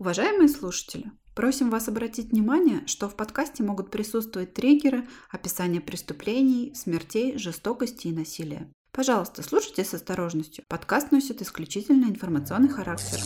[0.00, 7.36] Уважаемые слушатели, просим вас обратить внимание, что в подкасте могут присутствовать триггеры, описание преступлений, смертей,
[7.36, 8.70] жестокости и насилия.
[8.92, 10.62] Пожалуйста, слушайте с осторожностью.
[10.68, 13.18] Подкаст носит исключительно информационный характер.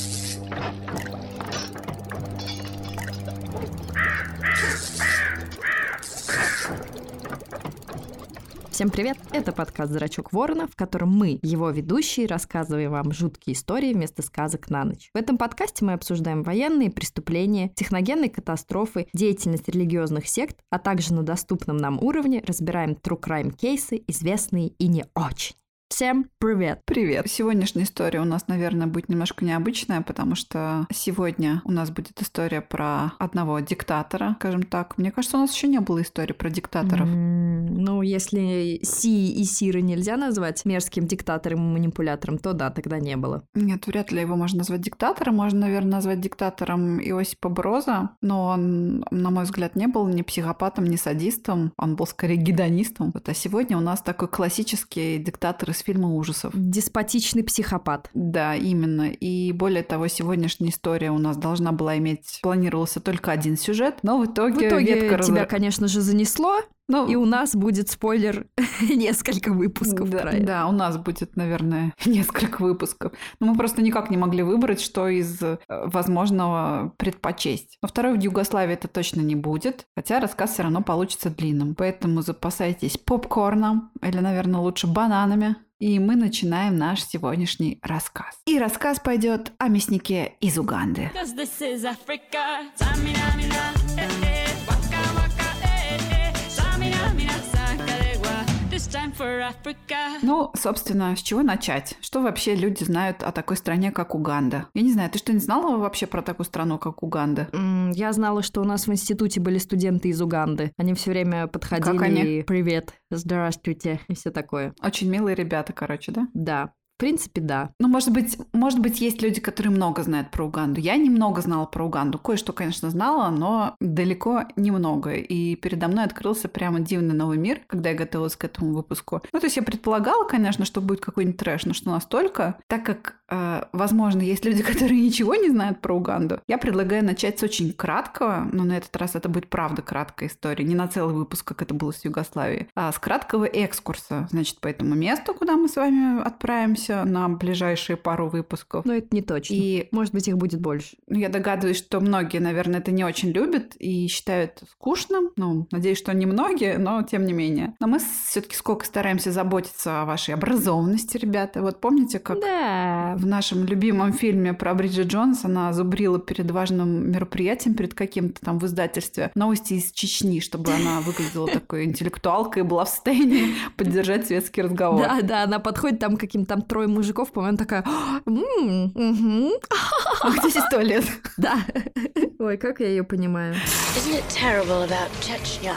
[8.73, 9.19] Всем привет!
[9.33, 14.71] Это подкаст «Зрачок Ворона», в котором мы, его ведущие, рассказываем вам жуткие истории вместо сказок
[14.71, 15.11] на ночь.
[15.13, 21.23] В этом подкасте мы обсуждаем военные преступления, техногенные катастрофы, деятельность религиозных сект, а также на
[21.23, 25.55] доступном нам уровне разбираем true crime кейсы, известные и не очень.
[25.95, 26.81] Всем привет!
[26.87, 27.27] Привет!
[27.29, 32.63] Сегодняшняя история у нас, наверное, будет немножко необычная, потому что сегодня у нас будет история
[32.63, 34.97] про одного диктатора, скажем так.
[34.97, 37.07] Мне кажется, у нас еще не было истории про диктаторов.
[37.07, 42.99] Mm, ну, если Си и Сиры нельзя назвать мерзким диктатором и манипулятором, то да, тогда
[42.99, 43.45] не было.
[43.55, 45.37] Нет, вряд ли его можно назвать диктатором.
[45.37, 50.87] Можно, наверное, назвать диктатором Иосипа Броза, но он, на мой взгляд, не был ни психопатом,
[50.87, 51.75] ни садистом.
[51.77, 53.11] Он был скорее гедонистом.
[53.13, 56.53] Вот, а сегодня у нас такой классический диктатор из фильма ужасов.
[56.55, 58.11] Деспотичный психопат.
[58.15, 59.11] Да, именно.
[59.11, 62.41] И более того, сегодняшняя история у нас должна была иметь...
[62.43, 64.67] Планировался только один сюжет, но в итоге...
[64.67, 66.61] В итоге тебя, конечно же, занесло.
[66.89, 68.47] Ну, и у нас будет спойлер
[68.81, 70.31] несколько выпусков да.
[70.41, 73.13] Да, у нас будет, наверное, несколько выпусков.
[73.41, 77.79] Но мы просто никак не могли выбрать, что из э, возможного предпочесть.
[77.81, 81.75] Во второй в Югославии это точно не будет, хотя рассказ все равно получится длинным.
[81.75, 85.57] Поэтому запасайтесь попкорном или, наверное, лучше бананами.
[85.79, 88.39] И мы начинаем наш сегодняшний рассказ.
[88.47, 91.11] И рассказ пойдет о мяснике из Уганды.
[100.23, 101.97] Ну, собственно, с чего начать?
[102.03, 104.67] Что вообще люди знают о такой стране, как Уганда?
[104.75, 107.49] Я не знаю, ты что, не знала вообще про такую страну, как Уганда?
[107.53, 110.73] Mm, я знала, что у нас в институте были студенты из Уганды.
[110.77, 112.45] Они все время подходили как они?
[112.47, 114.75] «Привет, здравствуйте» и все такое.
[114.83, 116.29] Очень милые ребята, короче, да?
[116.35, 117.71] Да принципе, да.
[117.81, 120.79] Ну, может быть, может быть, есть люди, которые много знают про Уганду.
[120.81, 122.17] Я немного знала про Уганду.
[122.17, 125.15] Кое-что, конечно, знала, но далеко немного.
[125.15, 129.21] И передо мной открылся прямо дивный новый мир, когда я готовилась к этому выпуску.
[129.33, 133.17] Ну, то есть я предполагала, конечно, что будет какой-нибудь трэш, но что настолько, так как,
[133.29, 137.73] э, возможно, есть люди, которые ничего не знают про Уганду, я предлагаю начать с очень
[137.73, 141.63] краткого, но на этот раз это будет правда краткая история, не на целый выпуск, как
[141.63, 145.75] это было с Югославией, а с краткого экскурса, значит, по этому месту, куда мы с
[145.75, 148.85] вами отправимся, надеемся на ближайшие пару выпусков.
[148.85, 149.55] Но это не точно.
[149.55, 150.97] И, может быть, их будет больше.
[151.07, 155.31] Ну, я догадываюсь, что многие, наверное, это не очень любят и считают скучным.
[155.37, 157.75] Ну, надеюсь, что не многие, но тем не менее.
[157.81, 161.63] Но мы все-таки сколько стараемся заботиться о вашей образованности, ребята.
[161.63, 163.15] Вот помните, как да.
[163.17, 168.59] в нашем любимом фильме про Бриджит Джонс она зубрила перед важным мероприятием, перед каким-то там
[168.59, 174.63] в издательстве новости из Чечни, чтобы она выглядела такой интеллектуалкой была в состоянии поддержать светский
[174.63, 175.03] разговор.
[175.03, 177.85] Да, да, она подходит там каким-то там трое мужиков, по-моему, такая...
[177.85, 178.21] А
[180.31, 181.05] где здесь туалет?
[181.37, 181.59] Да.
[182.39, 183.55] Ой, как я ее понимаю.
[183.95, 185.77] Isn't it terrible about Chechnya?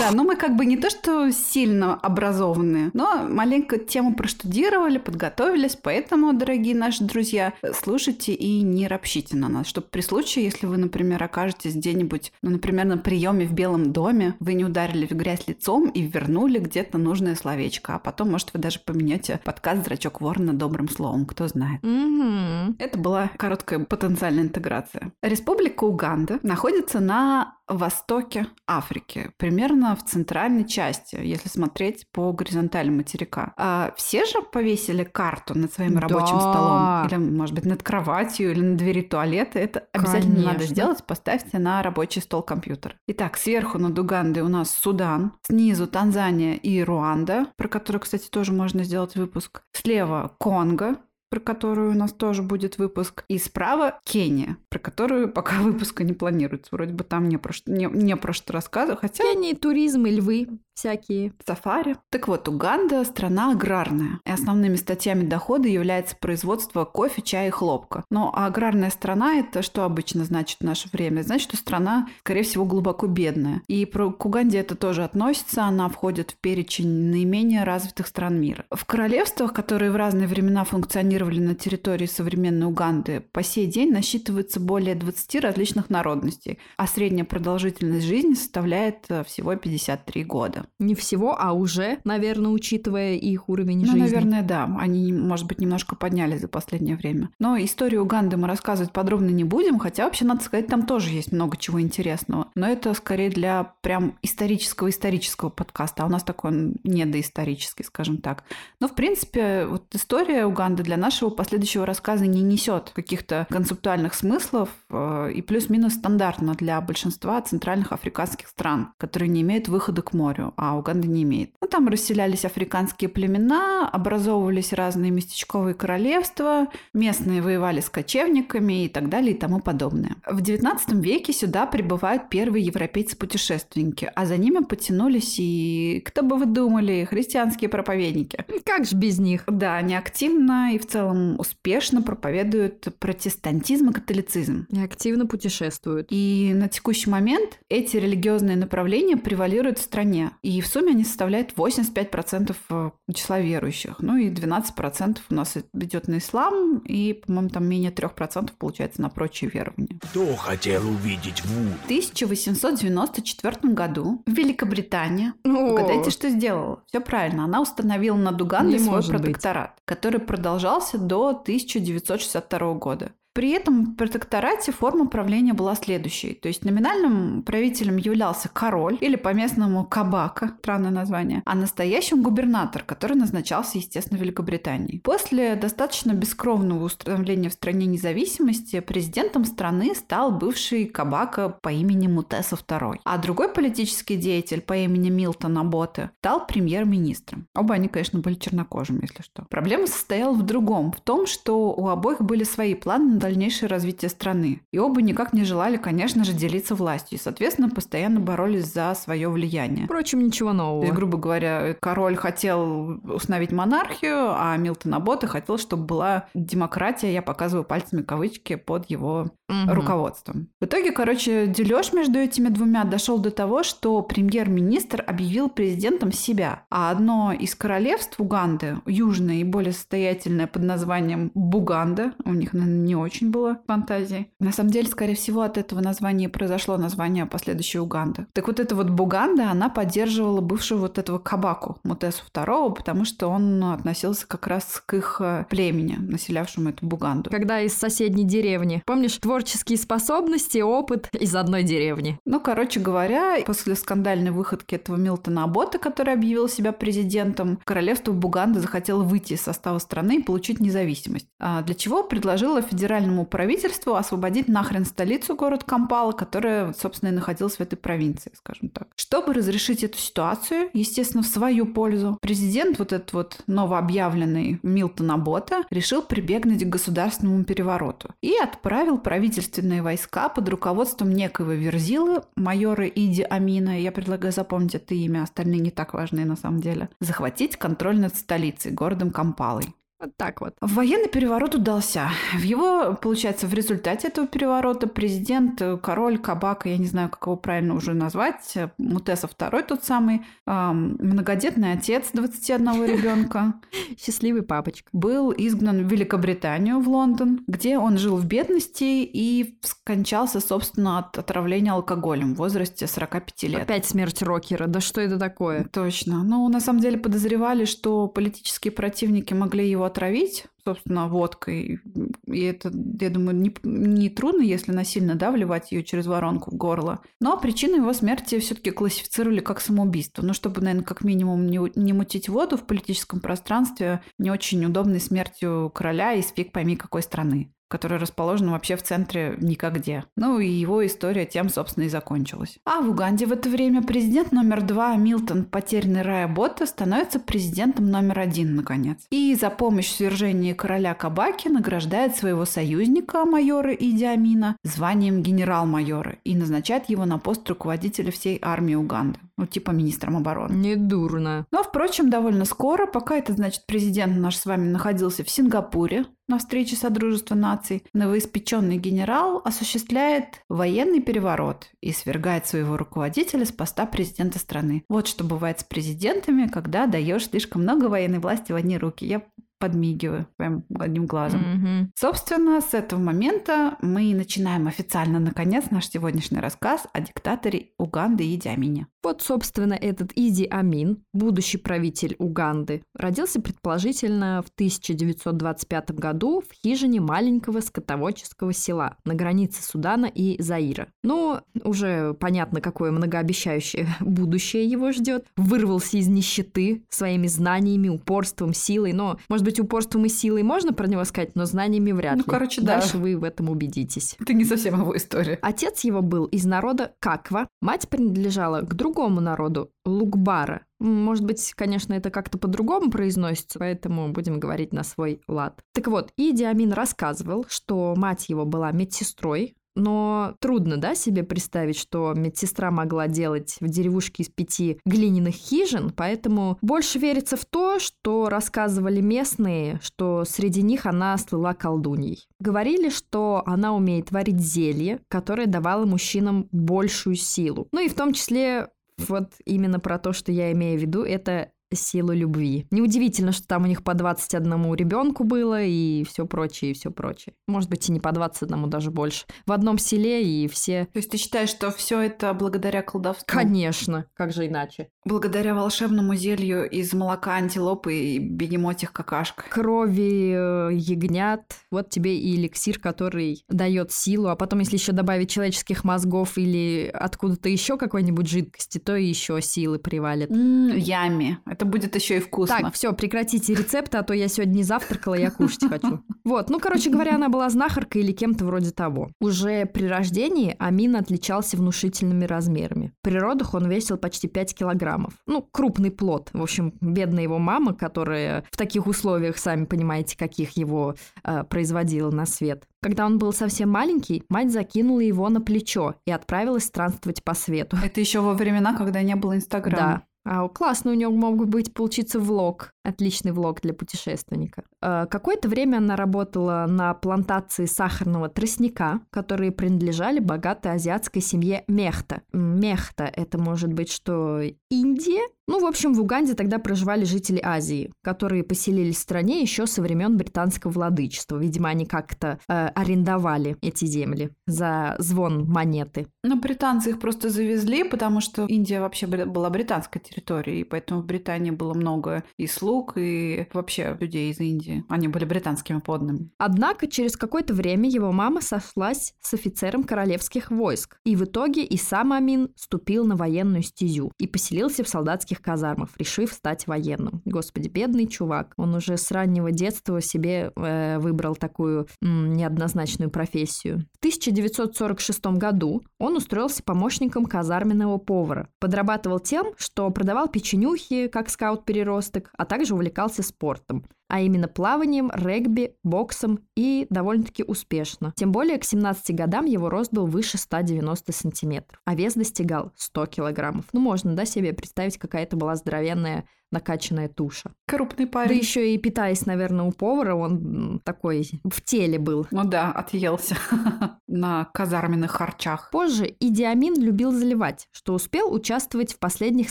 [0.00, 5.76] Да, но мы как бы не то, что сильно образованные, но маленько тему проштудировали, подготовились,
[5.80, 10.78] поэтому, дорогие наши друзья, слушайте и не ропщите на нас, чтобы при случае, если вы,
[10.78, 15.46] например, окажетесь где-нибудь, ну, например, на приеме в Белом доме, вы не ударили в грязь
[15.46, 20.54] лицом и вернули где-то нужное словечко, а потом, может, вы даже поменяете подкаст «Зрачок ворона»
[20.54, 21.80] добрым словом, кто знает.
[21.82, 22.76] Mm-hmm.
[22.78, 25.12] Это была короткая потенциальная интеграция.
[25.22, 32.90] Республика Уганда находится находится на востоке Африки, примерно в центральной части, если смотреть по горизонтали
[32.90, 33.52] материка.
[33.56, 36.00] А все же повесили карту над своим да.
[36.00, 39.58] рабочим столом, или, может быть, над кроватью, или на двери туалета.
[39.58, 40.52] Это обязательно Конечно.
[40.52, 41.04] надо сделать.
[41.04, 42.96] Поставьте на рабочий стол компьютер.
[43.06, 48.52] Итак, сверху над Угандой у нас Судан, снизу Танзания и Руанда, про которую, кстати, тоже
[48.52, 49.62] можно сделать выпуск.
[49.72, 50.96] Слева Конго,
[51.30, 53.24] про которую у нас тоже будет выпуск.
[53.28, 56.68] И справа Кения, про которую пока выпуска не планируется.
[56.72, 59.00] Вроде бы там не про что, не, не про что рассказывать.
[59.00, 59.24] Хотя...
[59.24, 60.48] Кения, туризм и львы
[60.80, 61.32] всякие.
[61.46, 61.96] Сафари.
[62.08, 64.20] Так вот, Уганда– страна аграрная.
[64.24, 68.04] И основными статьями дохода является производство кофе, чая и хлопка.
[68.10, 71.22] Но аграрная страна– это что обычно значит в наше время?
[71.22, 73.62] Значит, что страна, скорее всего, глубоко бедная.
[73.68, 75.64] И про, к Уганде это тоже относится.
[75.64, 78.64] Она входит в перечень наименее развитых стран мира.
[78.70, 84.60] В королевствах, которые в разные времена функционировали на территории современной Уганды, по сей день насчитывается
[84.60, 90.64] более 20 различных народностей, а средняя продолжительность жизни составляет э, всего 53 года.
[90.78, 94.00] Не всего, а уже, наверное, учитывая их уровень ну, жизни.
[94.00, 94.64] наверное, да.
[94.78, 97.30] Они, может быть, немножко поднялись за последнее время.
[97.38, 101.32] Но историю Уганды мы рассказывать подробно не будем, хотя вообще, надо сказать, там тоже есть
[101.32, 102.48] много чего интересного.
[102.54, 108.44] Но это скорее для прям исторического-исторического подкаста, а у нас такой он недоисторический, скажем так.
[108.80, 114.70] Но, в принципе, вот история Уганды для нашего последующего рассказа не несет каких-то концептуальных смыслов
[114.90, 120.52] э, и плюс-минус стандартно для большинства центральных африканских стран, которые не имеют выхода к морю,
[120.60, 121.52] а Уганда не имеет.
[121.62, 129.08] Ну, там расселялись африканские племена, образовывались разные местечковые королевства, местные воевали с кочевниками и так
[129.08, 130.16] далее и тому подобное.
[130.26, 136.44] В XIX веке сюда прибывают первые европейцы-путешественники, а за ними потянулись и, кто бы вы
[136.44, 138.44] думали, христианские проповедники.
[138.66, 139.44] Как же без них?
[139.46, 144.66] Да, они активно и в целом успешно проповедуют протестантизм и католицизм.
[144.70, 146.08] И активно путешествуют.
[146.10, 150.32] И на текущий момент эти религиозные направления превалируют в стране.
[150.42, 153.96] И в сумме они составляют 85% э, числа верующих.
[154.00, 159.10] Ну и 12% у нас идет на ислам, и, по-моему, там менее 3% получается на
[159.10, 159.98] прочие верования.
[160.02, 161.70] Кто хотел увидеть Вуду?
[161.82, 165.72] В 1894 году в Великобритании, О.
[165.72, 166.82] угадайте, что сделала?
[166.86, 169.22] Все правильно, она установила над Угандой свой может быть.
[169.22, 173.12] протекторат, который продолжался до 1962 года.
[173.32, 176.34] При этом в протекторате форма правления была следующей.
[176.34, 183.16] То есть номинальным правителем являлся король, или по-местному кабака, странное название, а настоящим губернатор, который
[183.16, 185.00] назначался, естественно, Великобританией.
[185.00, 192.56] После достаточно бескровного установления в стране независимости президентом страны стал бывший кабака по имени Мутеса
[192.56, 192.96] II.
[193.04, 197.46] А другой политический деятель по имени Милтон Аботе стал премьер-министром.
[197.54, 199.46] Оба они, конечно, были чернокожими, если что.
[199.50, 204.60] Проблема состояла в другом, в том, что у обоих были свои планы дальнейшее развитие страны.
[204.72, 207.18] И оба никак не желали, конечно же, делиться властью.
[207.18, 209.84] И, соответственно, постоянно боролись за свое влияние.
[209.86, 210.82] Впрочем, ничего То нового.
[210.84, 217.22] есть, грубо говоря, король хотел установить монархию, а Милтон Аботе хотел, чтобы была демократия, я
[217.22, 219.72] показываю пальцами кавычки, под его Мгм.
[219.72, 220.48] руководством.
[220.60, 226.62] В итоге, короче, дележ между этими двумя дошел до того, что премьер-министр объявил президентом себя,
[226.70, 232.78] а одно из королевств Уганды, южное и более состоятельное под названием Буганда, у них наверное,
[232.86, 234.30] не очень было фантазии.
[234.38, 238.26] На самом деле, скорее всего, от этого названия произошло название последующей Уганды.
[238.32, 243.28] Так вот эта вот Буганда, она поддерживала бывшего вот этого Кабаку, Мутесу II, потому что
[243.28, 247.30] он относился как раз к их э, племени, населявшему эту Буганду.
[247.30, 248.82] Когда из соседней деревни.
[248.86, 252.18] Помнишь, творческие способности, опыт из одной деревни.
[252.24, 258.60] Ну, короче говоря, после скандальной выходки этого Милтона Абота, который объявил себя президентом, королевство Буганда
[258.60, 261.26] захотело выйти из состава страны и получить независимость.
[261.38, 262.62] А для чего предложило
[263.00, 268.68] федеральному правительству освободить нахрен столицу, город Кампала, которая, собственно, и находилась в этой провинции, скажем
[268.68, 268.88] так.
[268.96, 275.64] Чтобы разрешить эту ситуацию, естественно, в свою пользу, президент, вот этот вот новообъявленный Милтон Абота,
[275.70, 283.22] решил прибегнуть к государственному перевороту и отправил правительственные войска под руководством некоего Верзилы, майора Иди
[283.22, 287.98] Амина, я предлагаю запомнить это имя, остальные не так важны на самом деле, захватить контроль
[287.98, 289.74] над столицей, городом Кампалой.
[290.00, 290.54] Вот так вот.
[290.62, 292.08] Военный переворот удался.
[292.34, 297.26] В его, получается, в результате этого переворота президент, э, король Кабака, я не знаю, как
[297.26, 303.60] его правильно уже назвать, э, Мутеса II тот самый, эм, многодетный отец 21 ребенка,
[303.98, 304.88] Счастливый папочка.
[304.94, 311.18] был изгнан в Великобританию, в Лондон, где он жил в бедности и скончался, собственно, от
[311.18, 313.62] отравления алкоголем в возрасте 45 лет.
[313.62, 314.66] Опять смерть рокера.
[314.66, 315.64] Да что это такое?
[315.64, 316.24] Точно.
[316.24, 321.80] Ну, на самом деле подозревали, что политические противники могли его отравить, собственно, водкой.
[322.26, 322.70] И это,
[323.00, 327.00] я думаю, не, не трудно, если насильно, да, вливать ее через воронку в горло.
[327.20, 330.22] Но причину его смерти все-таки классифицировали как самоубийство.
[330.22, 335.00] Ну, чтобы, наверное, как минимум не, не мутить воду в политическом пространстве, не очень удобной
[335.00, 340.04] смертью короля из фиг пойми какой страны которая расположена вообще в центре никогде.
[340.16, 342.58] Ну и его история тем, собственно, и закончилась.
[342.64, 347.90] А в Уганде в это время президент номер два Милтон Потерянный Рая Ботта становится президентом
[347.90, 349.06] номер один, наконец.
[349.10, 356.16] И за помощь в свержении короля Кабаки награждает своего союзника, майора Иди Амина, званием генерал-майора
[356.24, 359.20] и назначает его на пост руководителя всей армии Уганды.
[359.36, 360.52] Ну, типа министром обороны.
[360.52, 361.46] Не дурно.
[361.50, 366.38] Но, впрочем, довольно скоро, пока этот, значит, президент наш с вами находился в Сингапуре на
[366.38, 374.38] встрече Содружества наций, новоиспеченный генерал осуществляет военный переворот и свергает своего руководителя с поста президента
[374.38, 374.84] страны.
[374.88, 379.04] Вот что бывает с президентами, когда даешь слишком много военной власти в одни руки.
[379.04, 379.22] Я
[379.60, 381.40] подмигиваю своим одним глазом.
[381.40, 381.92] Мгм.
[381.94, 388.34] Собственно, с этого момента мы и начинаем официально, наконец, наш сегодняшний рассказ о диктаторе Уганды
[388.34, 388.86] Иди Амине.
[389.02, 397.00] Вот, собственно, этот Иди Амин, будущий правитель Уганды, родился предположительно в 1925 году в хижине
[397.00, 400.88] маленького скотоводческого села на границе Судана и Заира.
[401.02, 405.26] Ну, уже понятно, какое многообещающее будущее его ждет.
[405.36, 408.92] Вырвался из нищеты своими знаниями, упорством, силой.
[408.92, 412.28] Но, может быть, упорством и силой можно про него сказать, но знаниями вряд Ну, ли.
[412.28, 412.80] короче, да.
[412.80, 414.16] Дальше вы в этом убедитесь.
[414.20, 415.38] Это не совсем его история.
[415.40, 420.66] Отец его был из народа Каква, мать принадлежала к другому народу Лукбара.
[420.80, 425.62] М, Может быть, конечно, это как-то по-другому произносится, поэтому будем говорить на свой лад.
[425.72, 431.78] Так вот, Иди Амин рассказывал, что мать его была медсестрой, но трудно, да, себе представить,
[431.78, 437.78] что медсестра могла делать в деревушке из пяти глиняных хижин, поэтому больше верится в то,
[437.78, 442.26] что рассказывали местные, что среди них она слыла колдуньей.
[442.40, 447.68] Говорили, что она умеет варить зелье, которое давало мужчинам большую силу.
[447.72, 448.68] Ну и в том числе
[449.08, 452.66] вот именно про то, что я имею в виду, это силу любви.
[452.70, 457.34] Неудивительно, что там у них по 21 ребенку было и все прочее, и все прочее.
[457.46, 459.26] Может быть, и не по 21, даже больше.
[459.46, 460.86] В одном селе и все...
[460.92, 463.24] То есть ты считаешь, что все это благодаря колдовству?
[463.26, 464.88] Конечно, как же иначе.
[465.04, 469.44] Благодаря волшебному зелью из молока антилопы и бегемотих какашка.
[469.48, 475.30] Крови э, ягнят, вот тебе и эликсир, который дает силу, а потом, если еще добавить
[475.30, 480.30] человеческих мозгов или откуда-то еще какой-нибудь жидкости, то еще силы привалит.
[480.30, 481.38] М, Ями.
[481.46, 482.58] Это будет еще и вкусно.
[482.60, 486.02] Так, все, прекратите рецепты, а то я сегодня не завтракала, я кушать хочу.
[486.24, 489.10] Вот, ну, короче говоря, она была знахаркой или кем-то вроде того.
[489.20, 492.92] Уже при рождении Амин отличался внушительными размерами.
[493.02, 495.14] При родах он весил почти 5 килограммов.
[495.26, 496.30] Ну, крупный плод.
[496.32, 502.10] В общем, бедная его мама, которая в таких условиях, сами понимаете, каких его э, производила
[502.10, 502.64] на свет.
[502.82, 507.76] Когда он был совсем маленький, мать закинула его на плечо и отправилась странствовать по свету.
[507.84, 509.76] Это еще во времена, когда не было Инстаграма.
[509.76, 510.02] Да.
[510.24, 512.72] А классно у него мог быть получиться влог.
[512.84, 514.64] Отличный влог для путешественника.
[514.82, 522.22] Э, Какое-то время она работала на плантации сахарного тростника, которые принадлежали богатой азиатской семье Мехта.
[522.32, 525.26] Мехта— это может быть что, Индия?
[525.50, 529.82] Ну, в общем, в Уганде тогда проживали жители Азии, которые поселились в стране еще со
[529.82, 531.38] времен британского владычества.
[531.38, 536.06] Видимо, они как-то э, арендовали эти земли за звон монеты.
[536.22, 541.06] Ну, британцы их просто завезли, потому что Индия вообще была британской территорией, и поэтому в
[541.06, 544.84] Британии было много и слуг, и вообще людей из Индии.
[544.88, 546.30] Они были британскими подданными.
[546.38, 551.76] Однако через какое-то время его мама сошлась с офицером королевских войск, и в итоге и
[551.76, 557.22] сам Амин ступил на военную стезю и поселился в солдатских казармах, решив стать военным.
[557.24, 558.54] Господи, бедный чувак.
[558.56, 563.86] Он уже с раннего детства себе э, выбрал такую м, неоднозначную профессию.
[563.94, 568.48] В 1946 году он устроился помощником казарменного повара.
[568.58, 575.76] Подрабатывал тем, что продавал печенюхи, как скаут-переросток, а также увлекался спортом а именно плаванием, регби,
[575.82, 578.12] боксом и довольно-таки успешно.
[578.16, 583.06] Тем более к 17 годам его рост был выше 190 сантиметров, а вес достигал 100
[583.06, 583.66] килограммов.
[583.72, 587.52] Ну, можно, да, себе представить, какая это была здоровенная накачанная туша.
[587.66, 588.38] Крупный Да парень.
[588.38, 592.26] еще и питаясь, наверное, у повара, он такой в теле был.
[592.30, 593.36] Ну да, отъелся
[594.08, 595.70] на казарменных харчах.
[595.70, 599.50] Позже Иди Амин любил заливать, что успел участвовать в последних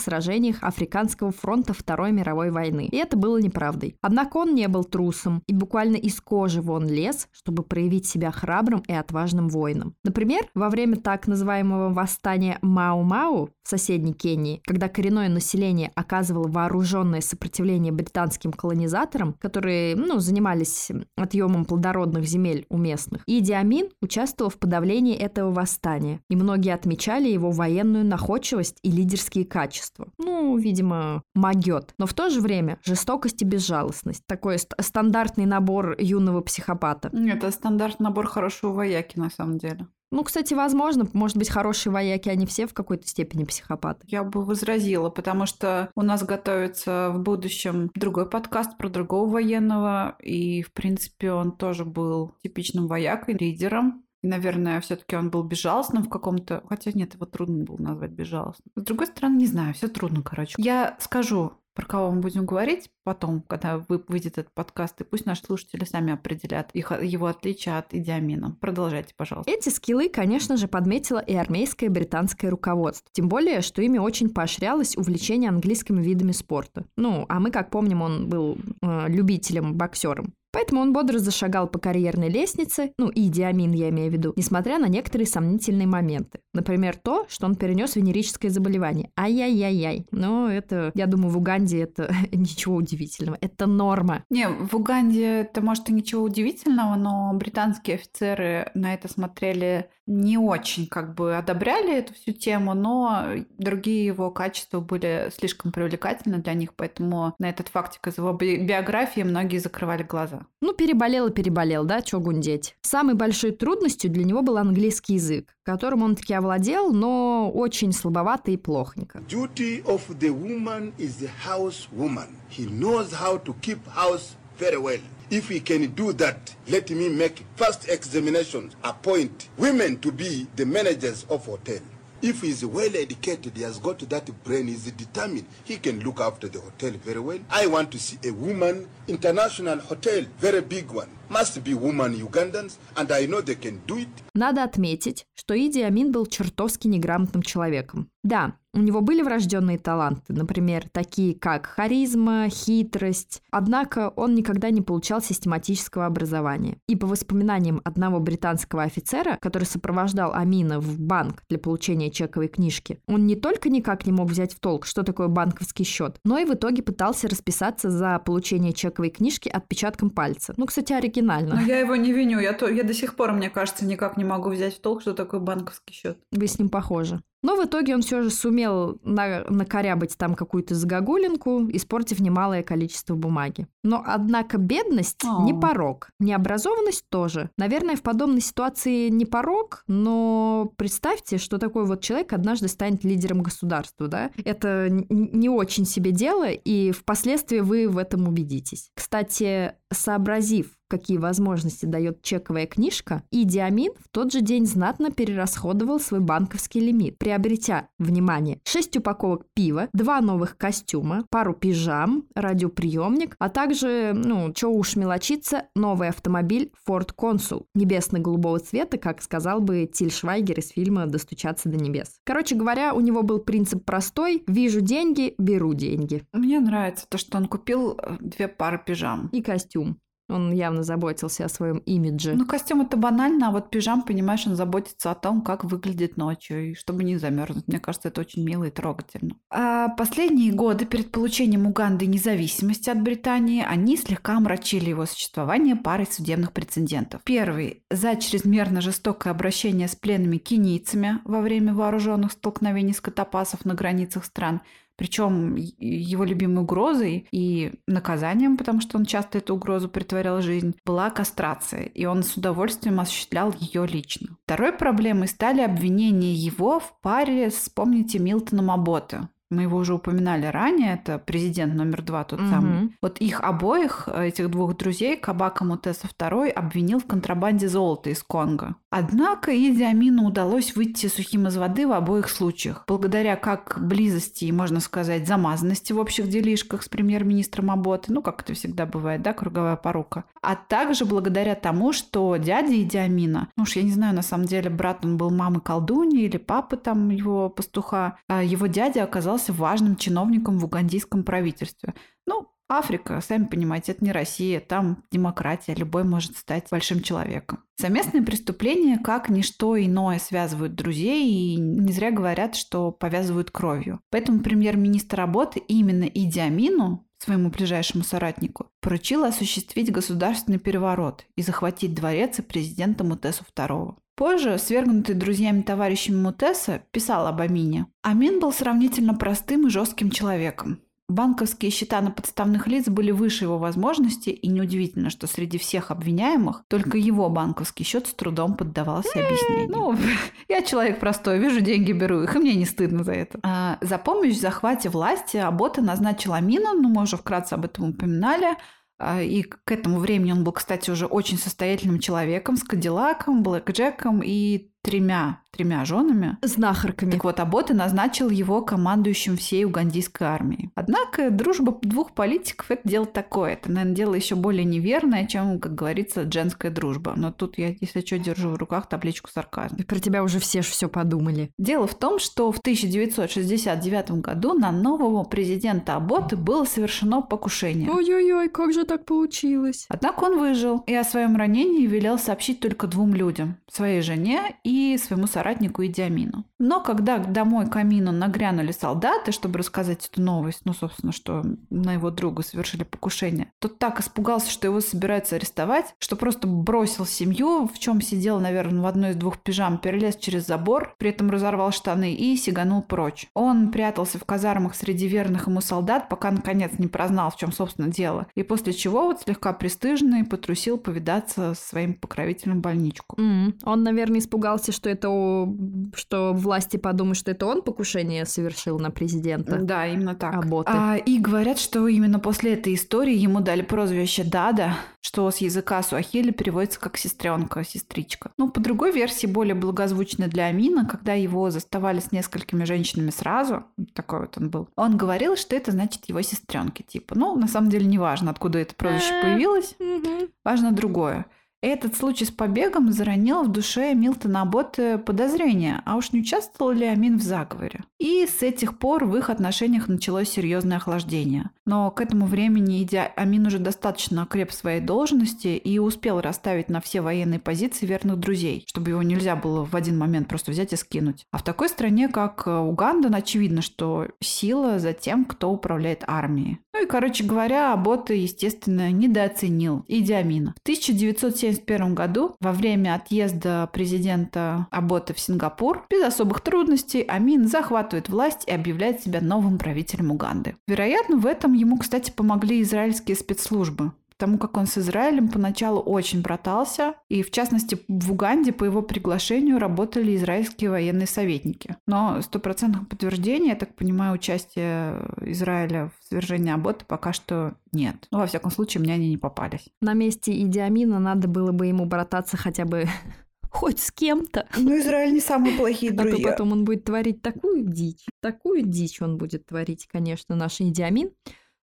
[0.00, 2.88] сражениях Африканского фронта Второй мировой войны.
[2.90, 3.96] И это было неправдой.
[4.00, 8.80] Однако он не был трусом и буквально из кожи вон лез, чтобы проявить себя храбрым
[8.86, 9.94] и отважным воином.
[10.04, 16.48] Например, во время так называемого восстания Мау-Мау в соседней Кении, когда коренное население оказывало
[16.90, 24.50] вооруженное сопротивление британским колонизаторам, которые ну, занимались отъемом плодородных земель у местных, Иди Амин участвовал
[24.50, 30.08] в подавлении этого восстания, и многие отмечали его военную находчивость и лидерские качества.
[30.18, 31.94] Ну, видимо, могет.
[31.98, 34.24] Но в то же время жестокость и безжалостность.
[34.26, 37.10] Такой ст- стандартный набор юного психопата.
[37.12, 39.86] Это стандартный набор хорошего вояки, на самом деле.
[40.10, 44.04] Ну, кстати, возможно, может быть, хорошие вояки, они все в какой-то степени психопаты.
[44.08, 50.16] Я бы возразила, потому что у нас готовится в будущем другой подкаст про другого военного,
[50.20, 54.04] и, в принципе, он тоже был типичным воякой, лидером.
[54.22, 56.62] И, наверное, все-таки он был безжалостным в каком-то...
[56.68, 58.70] Хотя нет, его трудно было назвать безжалостным.
[58.76, 60.54] С другой стороны, не знаю, все трудно, короче.
[60.58, 65.26] Я скажу, про кого мы будем говорить потом, когда вы- выйдет этот подкаст, и пусть
[65.26, 68.56] наши слушатели сами определят их, его отличия от идиамина.
[68.60, 69.50] Продолжайте, пожалуйста.
[69.50, 73.08] Эти скиллы, конечно же, подметило и армейское и британское руководство.
[73.12, 76.84] Тем более, что ими очень поощрялось увлечение английскими видами спорта.
[76.96, 80.34] Ну, а мы, как помним, он был э, любителем, боксером.
[80.52, 84.78] Поэтому он бодро зашагал по карьерной лестнице, ну, и Диамин я имею в виду, несмотря
[84.78, 86.40] на некоторые сомнительные моменты.
[86.52, 89.10] Например, то, что он перенес венерическое заболевание.
[89.18, 90.06] Ай-яй-яй-яй.
[90.10, 93.38] Но это, я думаю, в Уганде это ничего удивительного.
[93.40, 94.24] Это норма.
[94.30, 100.38] Не, в Уганде это, может, и ничего удивительного, но британские офицеры на это смотрели не
[100.38, 103.26] очень как бы одобряли эту всю тему, но
[103.58, 109.20] другие его качества были слишком привлекательны для них, поэтому на этот фактик из его биографии
[109.20, 110.39] многие закрывали глаза.
[110.60, 112.76] Ну, переболел и переболел, да, чё гундеть.
[112.82, 118.50] Самой большой трудностью для него был английский язык, которым он таки овладел, но очень слабовато
[118.50, 119.18] и плохонько.
[119.28, 122.28] Duty of the woman is the house woman.
[122.50, 125.00] He knows how to keep house very well.
[125.30, 130.66] If we can do that, let me make first examination, appoint women to be the
[130.66, 131.78] managers of hotel.
[132.22, 136.48] If he's well educated, he has got that brain, he's determined, he can look after
[136.48, 137.38] the hotel very well.
[137.48, 141.08] I want to see a woman, international hotel, very big one.
[141.28, 144.08] Must be woman Ugandans, and I know they can do it.
[144.34, 148.08] Надо отметить, что Иди Амин был чертовски неграмотным человеком.
[148.22, 153.42] Да, у него были врожденные таланты, например, такие как харизма, хитрость.
[153.50, 156.78] Однако он никогда не получал систематического образования.
[156.88, 163.00] И по воспоминаниям одного британского офицера, который сопровождал Амина в банк для получения чековой книжки,
[163.08, 166.44] он не только никак не мог взять в толк, что такое банковский счет, но и
[166.44, 170.52] в итоге пытался расписаться за получение чековой книжки отпечатком пальца.
[170.58, 171.54] Ну, кстати, оригинально.
[171.54, 172.38] Но я его не виню.
[172.38, 175.14] Я, то, я до сих пор, мне кажется, никак не могу взять в толк, что
[175.14, 176.18] такое банковский счет.
[176.30, 177.22] Вы с ним похожи.
[177.42, 183.14] Но в итоге он все же сумел на накорябать там какую-то загогулинку, испортив немалое количество
[183.14, 183.66] бумаги.
[183.82, 185.44] Но, однако, бедность О.
[185.44, 187.50] не порог, необразованность тоже.
[187.56, 193.42] Наверное, в подобной ситуации не порог, но представьте, что такой вот человек однажды станет лидером
[193.42, 194.30] государства, да?
[194.44, 198.90] Это не очень себе дело, и впоследствии вы в этом убедитесь.
[198.94, 206.00] Кстати, сообразив, какие возможности дает чековая книжка, Иди Амин в тот же день знатно перерасходовал
[206.00, 213.48] свой банковский лимит, приобретя, внимание, 6 упаковок пива, два новых костюма, пару пижам, радиоприемник, а
[213.48, 220.10] также, ну, чё уж мелочиться, новый автомобиль Ford Consul небесно-голубого цвета, как сказал бы Тиль
[220.10, 222.16] Швайгер из фильма «Достучаться до небес».
[222.24, 226.24] Короче говоря, у него был принцип простой «вижу деньги, беру деньги».
[226.32, 229.28] Мне нравится то, что он купил э, две пары пижам.
[229.32, 229.79] И костюм.
[230.30, 232.34] Он явно заботился о своем имидже.
[232.34, 236.70] Ну, костюм это банально, а вот пижам, понимаешь, он заботится о том, как выглядит ночью,
[236.70, 237.68] и чтобы не замерзнуть.
[237.68, 239.36] Мне кажется, это очень мило и трогательно.
[239.50, 246.06] А последние годы перед получением Уганды независимости от Британии они слегка омрачили его существование парой
[246.10, 247.22] судебных прецедентов.
[247.24, 254.24] Первый– за чрезмерно жестокое обращение с пленными кенийцами во время вооруженных столкновений скотопасов на границах
[254.24, 254.60] стран–
[255.00, 260.76] причем его любимой угрозой и наказанием, потому что он часто эту угрозу притворял в жизнь,
[260.84, 264.36] была кастрация, и он с удовольствием осуществлял ее лично.
[264.44, 270.46] Второй проблемой стали обвинения его в паре с, вспомните, Милтоном Аботе, мы его уже упоминали
[270.46, 272.50] ранее, это президент номер два тот Мгм.
[272.50, 272.92] самый.
[273.02, 278.76] Вот их обоих, этих двух друзей, Кабака Мутеса II, обвинил в контрабанде золота из Конго.
[278.90, 284.52] Однако Иди Амину удалось выйти сухим из воды в обоих случаях, благодаря как близости и,
[284.52, 289.32] можно сказать, замазанности в общих делишках с премьер-министром Аботы, ну, как это всегда бывает, да,
[289.32, 294.14] круговая порука, а также благодаря тому, что дядя Иди Амина, ну уж я не знаю,
[294.14, 298.66] на самом деле, брат он был мамы колдуньи или папы там его пастуха, а его
[298.66, 301.94] дядя оказался важным чиновником в угандийском правительстве.
[302.26, 307.64] Ну, Африка, сами понимаете, это не Россия, там демократия, любой может стать большим человеком.
[307.76, 314.00] Совместные преступления, как ничто иное, связывают друзей, и не зря говорят, что повязывают кровью.
[314.10, 321.94] Поэтому премьер-министр работы именно Иди Амину, своему ближайшему соратнику, поручил осуществить государственный переворот и захватить
[321.94, 323.96] дворец и президента Мутесу II.
[324.16, 327.86] Позже, свергнутый друзьями-товарищами Мутеса, писал об Амине.
[328.02, 330.80] Амин был сравнительно простым и жестким человеком.
[331.10, 336.62] Банковские счета на подставных лиц были выше его возможностей, и неудивительно, что среди всех обвиняемых
[336.68, 339.70] только его банковский счет с трудом поддавался объяснению.
[339.70, 339.96] Ну,
[340.48, 343.40] я человек простой, вижу деньги, беру их, и мне не стыдно за это.
[343.42, 347.90] А, за помощь в захвате власти Абота назначил Амина, ну, мы уже вкратце об этом
[347.90, 348.56] упоминали,
[349.00, 353.72] а, и к этому времени он был, кстати, уже очень состоятельным человеком с Кадиллаком, Блэк
[353.72, 356.38] Джеком и тремя, тремя женами.
[356.42, 357.10] Знахарками.
[357.10, 360.70] Так вот, Абота назначил его командующим всей угандийской армией.
[360.74, 363.52] Однако дружба двух политиков– это дело такое.
[363.54, 367.14] Это, наверное, дело еще более неверное, чем, как говорится, женская дружба.
[367.16, 369.78] Но тут я, если что, держу в руках табличку сарказма.
[369.84, 371.50] Про тебя уже все все подумали.
[371.58, 377.90] Дело в том, что в 1969 году на нового президента Аботы было совершено покушение.
[377.90, 379.86] Ой-ой-ой, как же так получилось?
[379.88, 384.69] Однако он выжил и о своем ранении велел сообщить только двум людям– своей жене и
[384.98, 386.44] своему соратнику Идиамину.
[386.58, 391.94] Но когда домой к Амину нагрянули солдаты, чтобы рассказать эту новость, ну, собственно, что на
[391.94, 397.66] его друга совершили покушение, тот так испугался, что его собираются арестовать, что просто бросил семью,
[397.72, 401.72] в чем сидел, наверное, в одной из двух пижам, перелез через забор, при этом разорвал
[401.72, 403.28] штаны и сиганул прочь.
[403.34, 407.88] Он прятался в казармах среди верных ему солдат, пока наконец не прознал, в чем, собственно,
[407.88, 408.26] дело.
[408.34, 413.16] И после чего вот слегка пристыженный потрусил повидаться со своим покровителем в больничку.
[413.18, 415.08] М, Он, наверное, испугался, что это
[415.94, 419.56] что власти подумают, что это он покушение совершил на президента.
[419.56, 420.34] Да, именно так.
[420.34, 420.70] Аботы.
[420.74, 425.82] А, и говорят, что именно после этой истории ему дали прозвище Дада, что с языка
[425.82, 428.30] суахили переводится как сестренка, сестричка.
[428.36, 433.64] Ну, по другой версии, более благозвучной для Амина, когда его заставали с несколькими женщинами сразу,
[433.94, 437.14] такой вот он был, он говорил, что это значит его сестренки, типа.
[437.16, 439.22] Ну, на самом деле, неважно, откуда это прозвище Э.
[439.22, 439.76] появилось,
[440.44, 441.26] важно другое.
[441.62, 446.86] Этот случай с побегом заронил в душе Милтона Аботте подозрение, а уж не участвовал ли
[446.86, 447.84] Амин в заговоре.
[447.98, 451.50] И с этих пор в их отношениях началось серьезное охлаждение.
[451.70, 456.68] Но к этому времени Иди Амин уже достаточно окреп в своей должности и успел расставить
[456.68, 460.72] на все военные позиции верных друзей, чтобы его нельзя было в один момент просто взять
[460.72, 461.26] и скинуть.
[461.30, 466.58] А в такой стране, как э, Уганда, очевидно, что сила за тем, кто управляет армией.
[466.72, 470.54] Ну и, короче говоря, Абота, естественно, недооценил Иди Амина.
[470.56, 478.08] В 1971 году, во время отъезда президента Абота в Сингапур, без особых трудностей Амин захватывает
[478.08, 480.56] власть и объявляет себя новым правителем Уганды.
[480.66, 486.20] Вероятно, в этом ему, кстати, помогли израильские спецслужбы потому как он с Израилем поначалу очень
[486.20, 491.76] братался, и в частности в Уганде по его приглашению работали израильские военные советники.
[491.86, 498.08] Но стопроцентных подтверждений, я так понимаю, участия Израиля в свержении Абота пока что нет.
[498.10, 499.70] Ну, во всяком случае, мне они не попались.
[499.80, 502.86] На месте Идиамина надо было бы ему брататься хотя бы
[503.50, 504.46] хоть с кем-то.
[504.58, 508.04] Ну, Израиль не самые плохие А то потом он будет творить такую дичь.
[508.20, 511.12] Такую дичь он будет творить, конечно, наш Идиамин.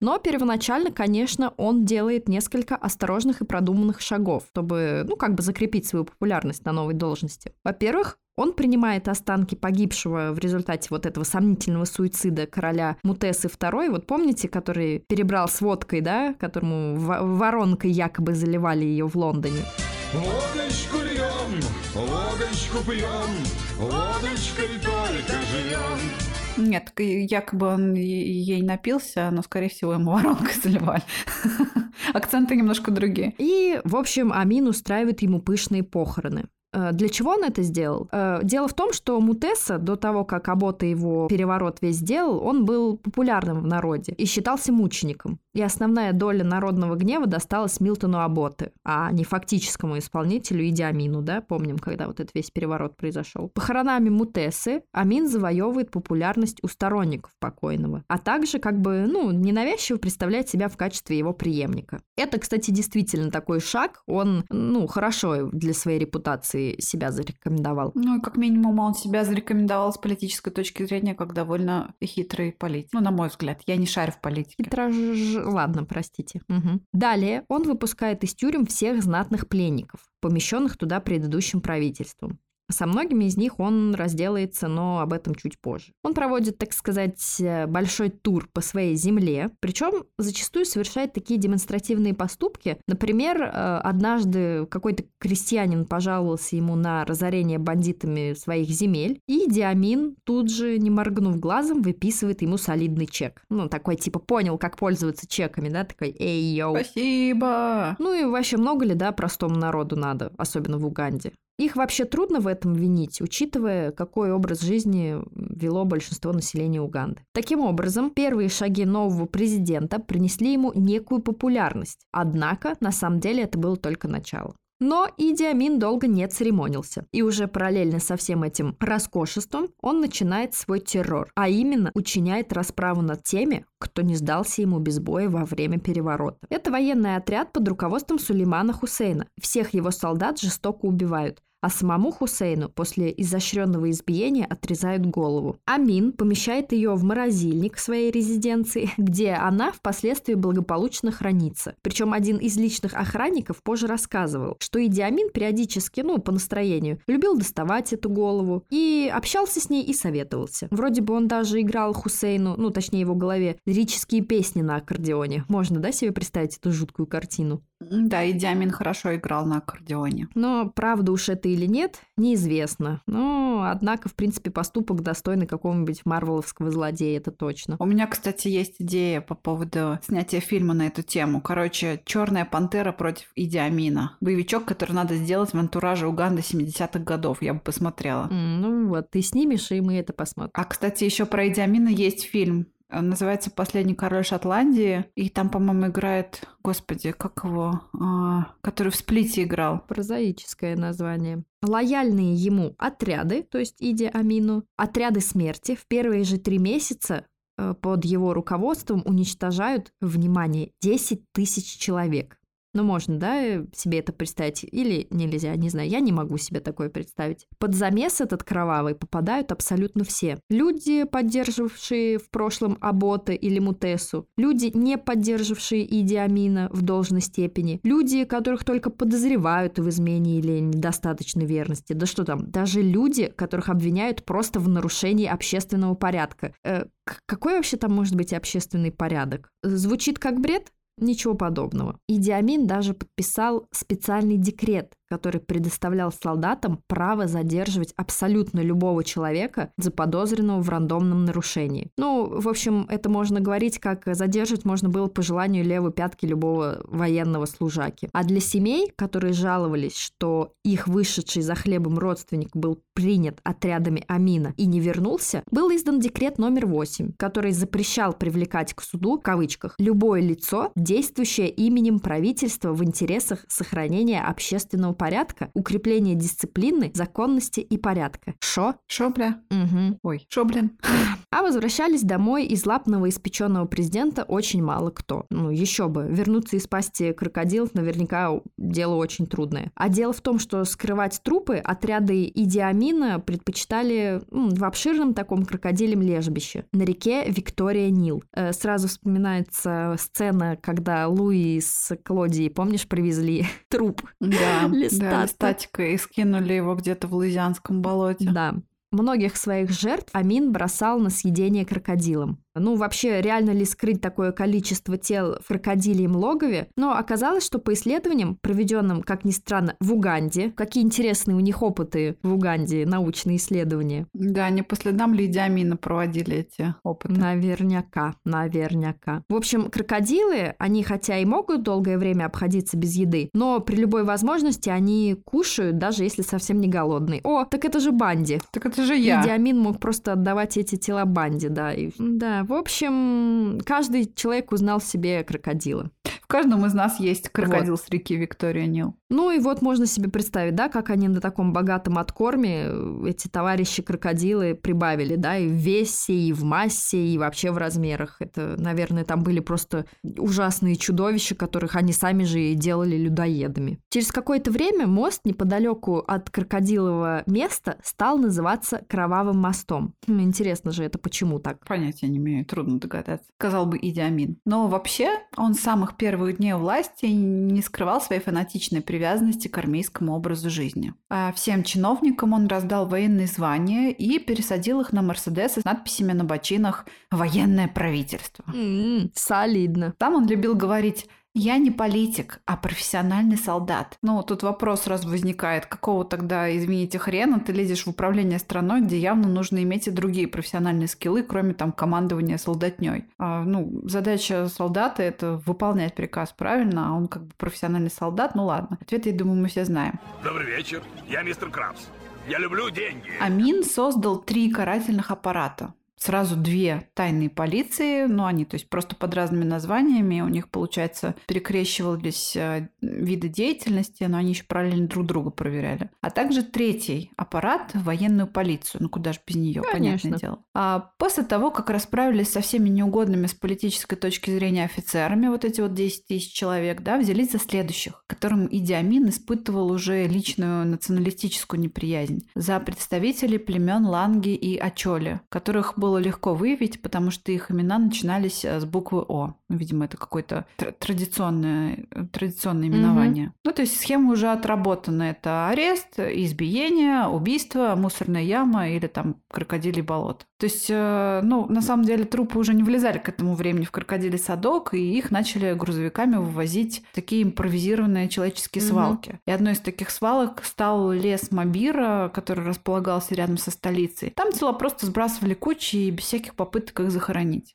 [0.05, 5.87] Но первоначально, конечно, он делает несколько осторожных и продуманных шагов, чтобы, ну, как бы закрепить
[5.87, 7.55] свою популярность на новой должности.
[7.65, 14.07] Во-первых, он принимает останки погибшего в результате вот этого сомнительного суицида короля Мутесы II, вот
[14.07, 19.63] помните, который перебрал с водкой, да, которому во- воронкой якобы заливали ее в Лондоне.
[20.13, 21.63] Водочку льем,
[21.95, 23.31] водочку пьем,
[23.79, 26.44] водочкой только живем.
[26.57, 31.03] Нет, якобы он ей напился, но, скорее всего, ему воронкой заливали.
[32.13, 33.35] Акценты немножко другие.
[33.39, 36.45] И, в общем, Амин устраивает ему пышные похороны.
[36.73, 38.09] Э, Для чего он это сделал?
[38.13, 42.65] Э, Дело в том, что Мутеса, до того, как Абота его переворот весь сделал, он
[42.65, 45.39] был популярным в народе и считался мучеником.
[45.55, 51.41] И основная доля народного гнева досталась Милтону Аботе, а не фактическому исполнителю Иди Амину, да?
[51.41, 53.49] Помним, когда вот этот весь переворот произошел.
[53.49, 60.49] Похоронами Мутесы Амин завоевывает популярность у сторонников покойного, а также как бы, ну, ненавязчиво представляет
[60.49, 62.01] себя в качестве его преемника.
[62.17, 67.93] Это, кстати, действительно такой шаг, он, ну, хорошо для своей репутации себя зарекомендовал.
[67.95, 72.91] Ну, и как минимум он себя зарекомендовал с политической точки зрения как довольно хитрый политик.
[72.93, 74.65] Ну, на мой взгляд, я не шарю в политике.
[74.65, 74.95] Хитрож...
[75.45, 76.41] Ладно, простите.
[76.49, 76.83] Мгм.
[76.93, 82.39] Далее он выпускает из тюрем всех знатных пленников, помещенных туда предыдущим правительством.
[82.71, 85.93] Со многими из них он разделается, но об этом чуть позже.
[86.03, 92.15] Он проводит, так сказать, э, большой тур по своей земле, причем зачастую совершает такие демонстративные
[92.15, 92.79] поступки.
[92.89, 100.51] Например, э, однажды какой-то крестьянин пожаловался ему на разорение бандитами своих земель, и Диамин тут
[100.51, 103.43] же, не моргнув глазом, выписывает ему солидный чек.
[103.51, 106.77] Ну, такой типа понял, как пользоваться чеками, да, такой «Эй, йоу».
[106.77, 107.97] Спасибо!
[107.99, 111.33] Ну и вообще много ли, да, простому народу надо, особенно в Уганде?
[111.57, 117.23] Их вообще трудно в этом винить, учитывая, какой образ жизни вело большинство населения Уганды.
[117.33, 122.07] Таким образом, первые шаги нового президента принесли ему некую популярность.
[122.11, 124.57] Однако, на самом деле, это было только начало.
[124.81, 127.07] Но Иди Амин долго не церемонился.
[127.13, 133.01] И уже параллельно со всем этим роскошеством он начинает свой террор, а именно учиняет расправу
[133.01, 136.39] над теми, кто не сдался ему без боя во время переворота.
[136.51, 139.27] Это военный отряд под руководством Сулеймана Хусейна.
[139.41, 145.57] Всех его солдат жестоко убивают, а самому Хусейну после изощренного избиения отрезают голову.
[145.65, 151.75] Амин помещает ее в морозильник своей резиденции, где она впоследствии благополучно хранится.
[151.81, 157.35] Причем один из личных охранников позже рассказывал, что Иди Амин периодически, ну, по настроению, любил
[157.35, 160.69] доставать эту голову и общался с ней и советовался.
[160.71, 165.47] Вроде бы он даже играл Хусейну, ну, точнее его голове, лирические песни на аккордеоне.
[165.49, 167.63] Можно, да, себе представить эту жуткую картину?
[167.81, 170.29] Да, и Диамин хорошо играл на аккордеоне.
[170.35, 173.03] Но правда уж это или нет, неизвестно.
[173.07, 177.77] Но, однако, в принципе, поступок достойный какого-нибудь марвеловского злодея, это точно.
[177.79, 181.41] У меня, кстати, есть идея по поводу снятия фильма на эту тему.
[181.41, 184.17] Короче, Черная пантера против Идиамина.
[184.21, 187.43] Боевичок, который надо сделать в антураже Уганды 70-х годов.
[187.43, 188.29] Я бы посмотрела.
[188.31, 190.53] М, Ну вот, ты снимешь, и мы это посмотрим.
[190.55, 192.67] А, кстати, еще про Идиамина есть фильм.
[192.95, 195.05] Э, Называется «Последний король Шотландии».
[195.15, 196.49] И там, по-моему, играет...
[196.63, 197.83] Господи, как его?
[198.01, 199.81] А, который в «Сплите» играл.
[199.87, 201.45] Прозаическое название.
[201.63, 207.27] Лояльные ему отряды, то есть Иди Амину, отряды смерти в первые же три месяца
[207.57, 212.39] э, под его руководством уничтожают, внимание, 10 тысяч человек.
[212.75, 214.65] Ну, можно, да, э, себе это представить?
[214.65, 217.47] Или нельзя, не знаю, я не могу себе такое представить.
[217.59, 220.39] Под замес этот кровавый попадают абсолютно все.
[220.51, 227.79] Люди, поддерживавшие в прошлом Абота или Мутесу, люди, не поддерживавшие Иди Амина в должной степени,
[227.85, 231.93] люди, которых только подозревают в измене или недостаточной верности.
[231.93, 236.55] Да что там, даже люди, которых обвиняют просто в нарушении общественного порядка.
[236.65, 236.87] Э,
[237.27, 239.49] какой вообще там может быть общественный порядок?
[239.63, 240.73] Звучит как бред?
[240.97, 241.99] Ничего подобного.
[242.09, 250.61] Иди Амин даже подписал специальный декрет, который предоставлял солдатам право задерживать абсолютно любого человека, заподозренного
[250.61, 251.93] в рандомном нарушении.
[251.97, 256.81] Ну, в общем, это можно говорить, как задерживать можно было по желанию левой пятки любого
[256.89, 258.09] военного служаки.
[258.13, 264.53] А для семей, которые жаловались, что их вышедший за хлебом родственник был принят отрядами Амина
[264.57, 269.77] и не вернулся, был издан декрет номер 8, который запрещал привлекать к суду, в кавычках,
[269.79, 278.33] любое лицо, действующее именем правительства в интересах сохранения общественного порядка, укрепления дисциплины, законности и порядка.
[278.41, 278.77] Шо?
[278.87, 279.43] Шо, бля?
[279.51, 279.99] Угу.
[280.03, 280.79] Ой, шо, блин?
[281.31, 285.27] А возвращались домой из лап новоиспеченного президента очень мало кто.
[285.31, 286.07] Ну, еще бы.
[286.09, 289.73] Вернуться из пасти крокодилов наверняка дело очень трудное.
[289.75, 296.03] А дело в том, что скрывать трупы отряды Идиамина предпочитали м, в обширном таком крокодилем
[296.03, 298.23] лежбище на реке Виктория-Нил.
[298.33, 305.11] Э, Сразу вспоминается сцена, когда Луи с Клодией, помнишь, привезли труп Да, Листата.
[305.11, 308.31] да, листатика, и скинули его где-то в Луизианском болоте.
[308.31, 308.55] Да.
[308.91, 312.39] Многих своих жертв Амин бросал на съедение крокодилам.
[312.55, 316.69] Ну, вообще, реально ли скрыть такое количество тел в крокодильем логове?
[316.77, 321.63] Но оказалось, что по исследованиям, проведенным, как ни странно, в Уганде, какие интересные у них
[321.63, 324.07] опыты в Уганде, научные исследования.
[324.13, 327.15] Да, они по следам Лидии Амина проводили эти опыты.
[327.15, 329.23] Наверняка, наверняка.
[329.29, 334.05] В общем, крокодилы, они хотя и могут долгое время обходиться без еды, но при любой
[334.05, 337.21] возможности они кушают, даже если совсем не голодные.
[337.25, 338.41] О, так это же Банди.
[338.51, 339.23] Так это же я.
[339.23, 341.73] Диамин мог просто отдавать эти тела банде, да.
[341.73, 345.91] И, да, в общем, каждый человек узнал в себе крокодила.
[346.23, 348.97] В каждом из нас есть крокодил с реки Виктория Нил.
[349.15, 353.29] Ну и вот можно себе представить, да, как они на таком богатом откорме э, эти
[353.29, 358.17] товарищи-крокодилы прибавили, да, и в весе, и в массе, и вообще в размерах.
[358.19, 363.79] Это, наверное, там были просто ужасные чудовища, которых они сами же и делали людоедами.
[363.89, 369.95] Через какое-то время мост неподалеку от крокодилового места стал называться Кровавым мостом.
[370.09, 371.65] Хм, Интересно же это почему так?
[371.65, 373.29] Понятия не имею, трудно догадаться.
[373.39, 374.39] Сказал бы Иди Амин.
[374.45, 379.04] Но вообще он с самых первых дней власти не скрывал своей фанатичной привязанности
[379.49, 380.95] к армейскому образу жизни.
[381.09, 386.25] А всем чиновникам он раздал военные звания и пересадил их на Мерседесы с надписями на
[386.25, 388.45] бочинах «Военное правительство».
[388.53, 389.95] М, Солидно.
[389.99, 393.99] Там он любил говорить «Я не политик, а профессиональный солдат».
[394.03, 398.99] Ну, тут вопрос сразу возникает, какого тогда, извините, хрена ты лезешь в управление страной, где
[398.99, 403.07] явно нужно иметь и другие профессиональные скиллы, кроме там командования солдатней.
[403.19, 406.91] А, ну, задача солдата– это выполнять приказ, правильно?
[406.91, 408.79] А он как бы профессиональный солдат, ну ладно.
[408.81, 409.99] Ответ, я думаю, мы все знаем.
[410.23, 411.89] Добрый вечер, я мистер Крабс.
[412.29, 413.11] Я люблю деньги.
[413.21, 415.75] Амин создал три карательных аппарата.
[416.05, 421.15] Сразу две тайные полиции, но они, то есть просто под разными названиями, у них, получается,
[421.27, 425.89] перекрещивались э, виды деятельности, но они еще параллельно друг друга проверяли.
[426.03, 428.83] А также третий аппарат– военную полицию.
[428.83, 430.11] Ну, куда же без нее, Конечно.
[430.11, 430.45] понятное дело.
[430.53, 435.63] А после того, как расправились со всеми неугодными с политической точки зрения офицерами, вот эти
[435.63, 441.61] вот 10 тысяч человек, да, взялись за следующих, которым Иди Амин испытывал уже личную националистическую
[441.61, 442.29] неприязнь.
[442.35, 448.45] За представителей племен Ланги и Ачоли, которых было легко выявить, потому что их имена начинались
[448.45, 449.35] э, с буквы О.
[449.49, 453.33] Ну, Видимо, это какое-то тр- традиционное, э, традиционное именование.
[453.45, 455.05] Ну, то есть схема уже отработана.
[455.05, 460.27] Это арест, избиение, убийство, мусорная яма или там крокодилий болот.
[460.39, 463.71] То есть, э, ну, на самом деле трупы уже не влезали к этому времени в
[463.71, 468.71] крокодилий садок, и их начали грузовиками вывозить в такие импровизированные человеческие Мгм.
[468.71, 469.21] свалки.
[469.27, 474.11] И одной из таких свалок стал лес Мобира, который располагался рядом со столицей.
[474.11, 477.53] Там тела просто сбрасывали кучи и без всяких попыток их захоронить.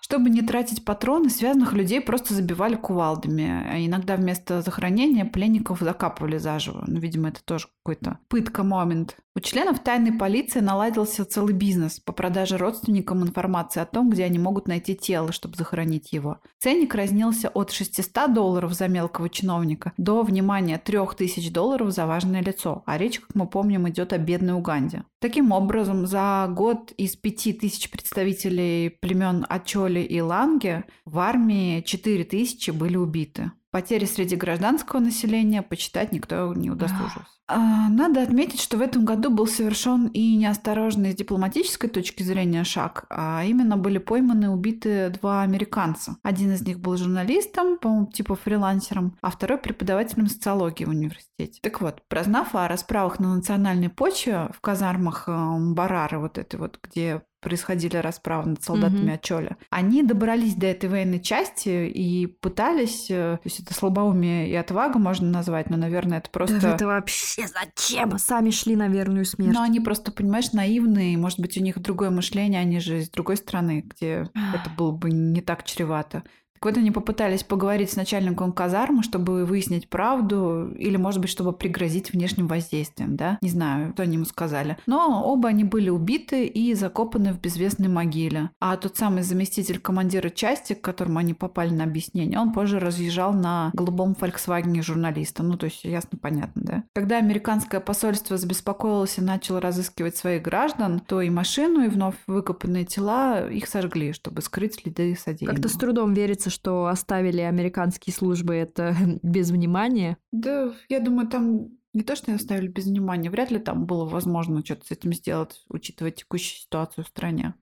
[0.00, 3.66] Чтобы не тратить патроны, связанных людей просто забивали кувалдами.
[3.70, 6.82] А иногда вместо захоронения пленников закапывали заживо.
[6.86, 9.16] Ну, видимо, это тоже какой-то пытка-момент.
[9.38, 14.36] У членов тайной полиции наладился целый бизнес по продаже родственникам информации о том, где они
[14.36, 16.38] могут найти тело, чтобы захоронить его.
[16.58, 22.82] Ценник разнился от 600 долларов за мелкого чиновника до, внимания, 3000 долларов за важное лицо.
[22.84, 25.04] А речь, как мы помним, идет о бедной Уганде.
[25.20, 32.96] Таким образом, за год из 5000 представителей племен Ачоли и Ланге в армии 4000 были
[32.96, 33.52] убиты.
[33.78, 37.28] Потери среди гражданского населения почитать никто не удосужился.
[37.46, 42.64] А, Надо отметить, что в этом году был совершен и неосторожный с дипломатической точки зрения
[42.64, 46.16] шаг, а именно были пойманы и убиты два американца.
[46.24, 51.60] Один из них был журналистом, по-моему, типа фрилансером, а второй преподавателем социологии в университете.
[51.62, 56.80] Так вот, прознав о расправах на национальной почве в казармах э, Барары, вот этой вот,
[56.82, 59.14] где происходили расправы над солдатами Мгм.
[59.14, 59.56] Ачоля.
[59.70, 64.98] Они добрались до этой военной части и пытались, э, то есть это слабоумие и отвага
[64.98, 66.60] можно назвать, но, наверное, это просто...
[66.60, 68.18] Да это вообще зачем?
[68.18, 69.54] Сами шли на верную смерть.
[69.54, 73.36] Но они просто, понимаешь, наивные, может быть, у них другое мышление, они же из другой
[73.36, 76.22] страны, где это было бы не так чревато.
[76.60, 81.52] Так вот, они попытались поговорить с начальником казармы, чтобы выяснить правду, или, может быть, чтобы
[81.52, 83.38] пригрозить внешним воздействием, да?
[83.40, 84.76] Не знаю, что они ему сказали.
[84.86, 88.50] Но оба они были убиты и закопаны в безвестной могиле.
[88.60, 93.32] А тот самый заместитель командира части, к которому они попали на объяснение, он позже разъезжал
[93.32, 95.42] на голубом Фольксвагене журналиста.
[95.42, 96.84] Ну, то есть, ясно, понятно, да?
[96.94, 102.84] Когда американское посольство забеспокоилось и начало разыскивать своих граждан, то и машину, и вновь выкопанные
[102.84, 105.56] тела их сожгли, чтобы скрыть следы содеянного.
[105.56, 110.16] Как-то с трудом верится, что оставили американские службы это без внимания.
[110.32, 114.64] Да, я думаю, там не то, что оставили без внимания, вряд ли там было возможно
[114.64, 117.54] что-то с этим сделать, учитывая текущую ситуацию в стране.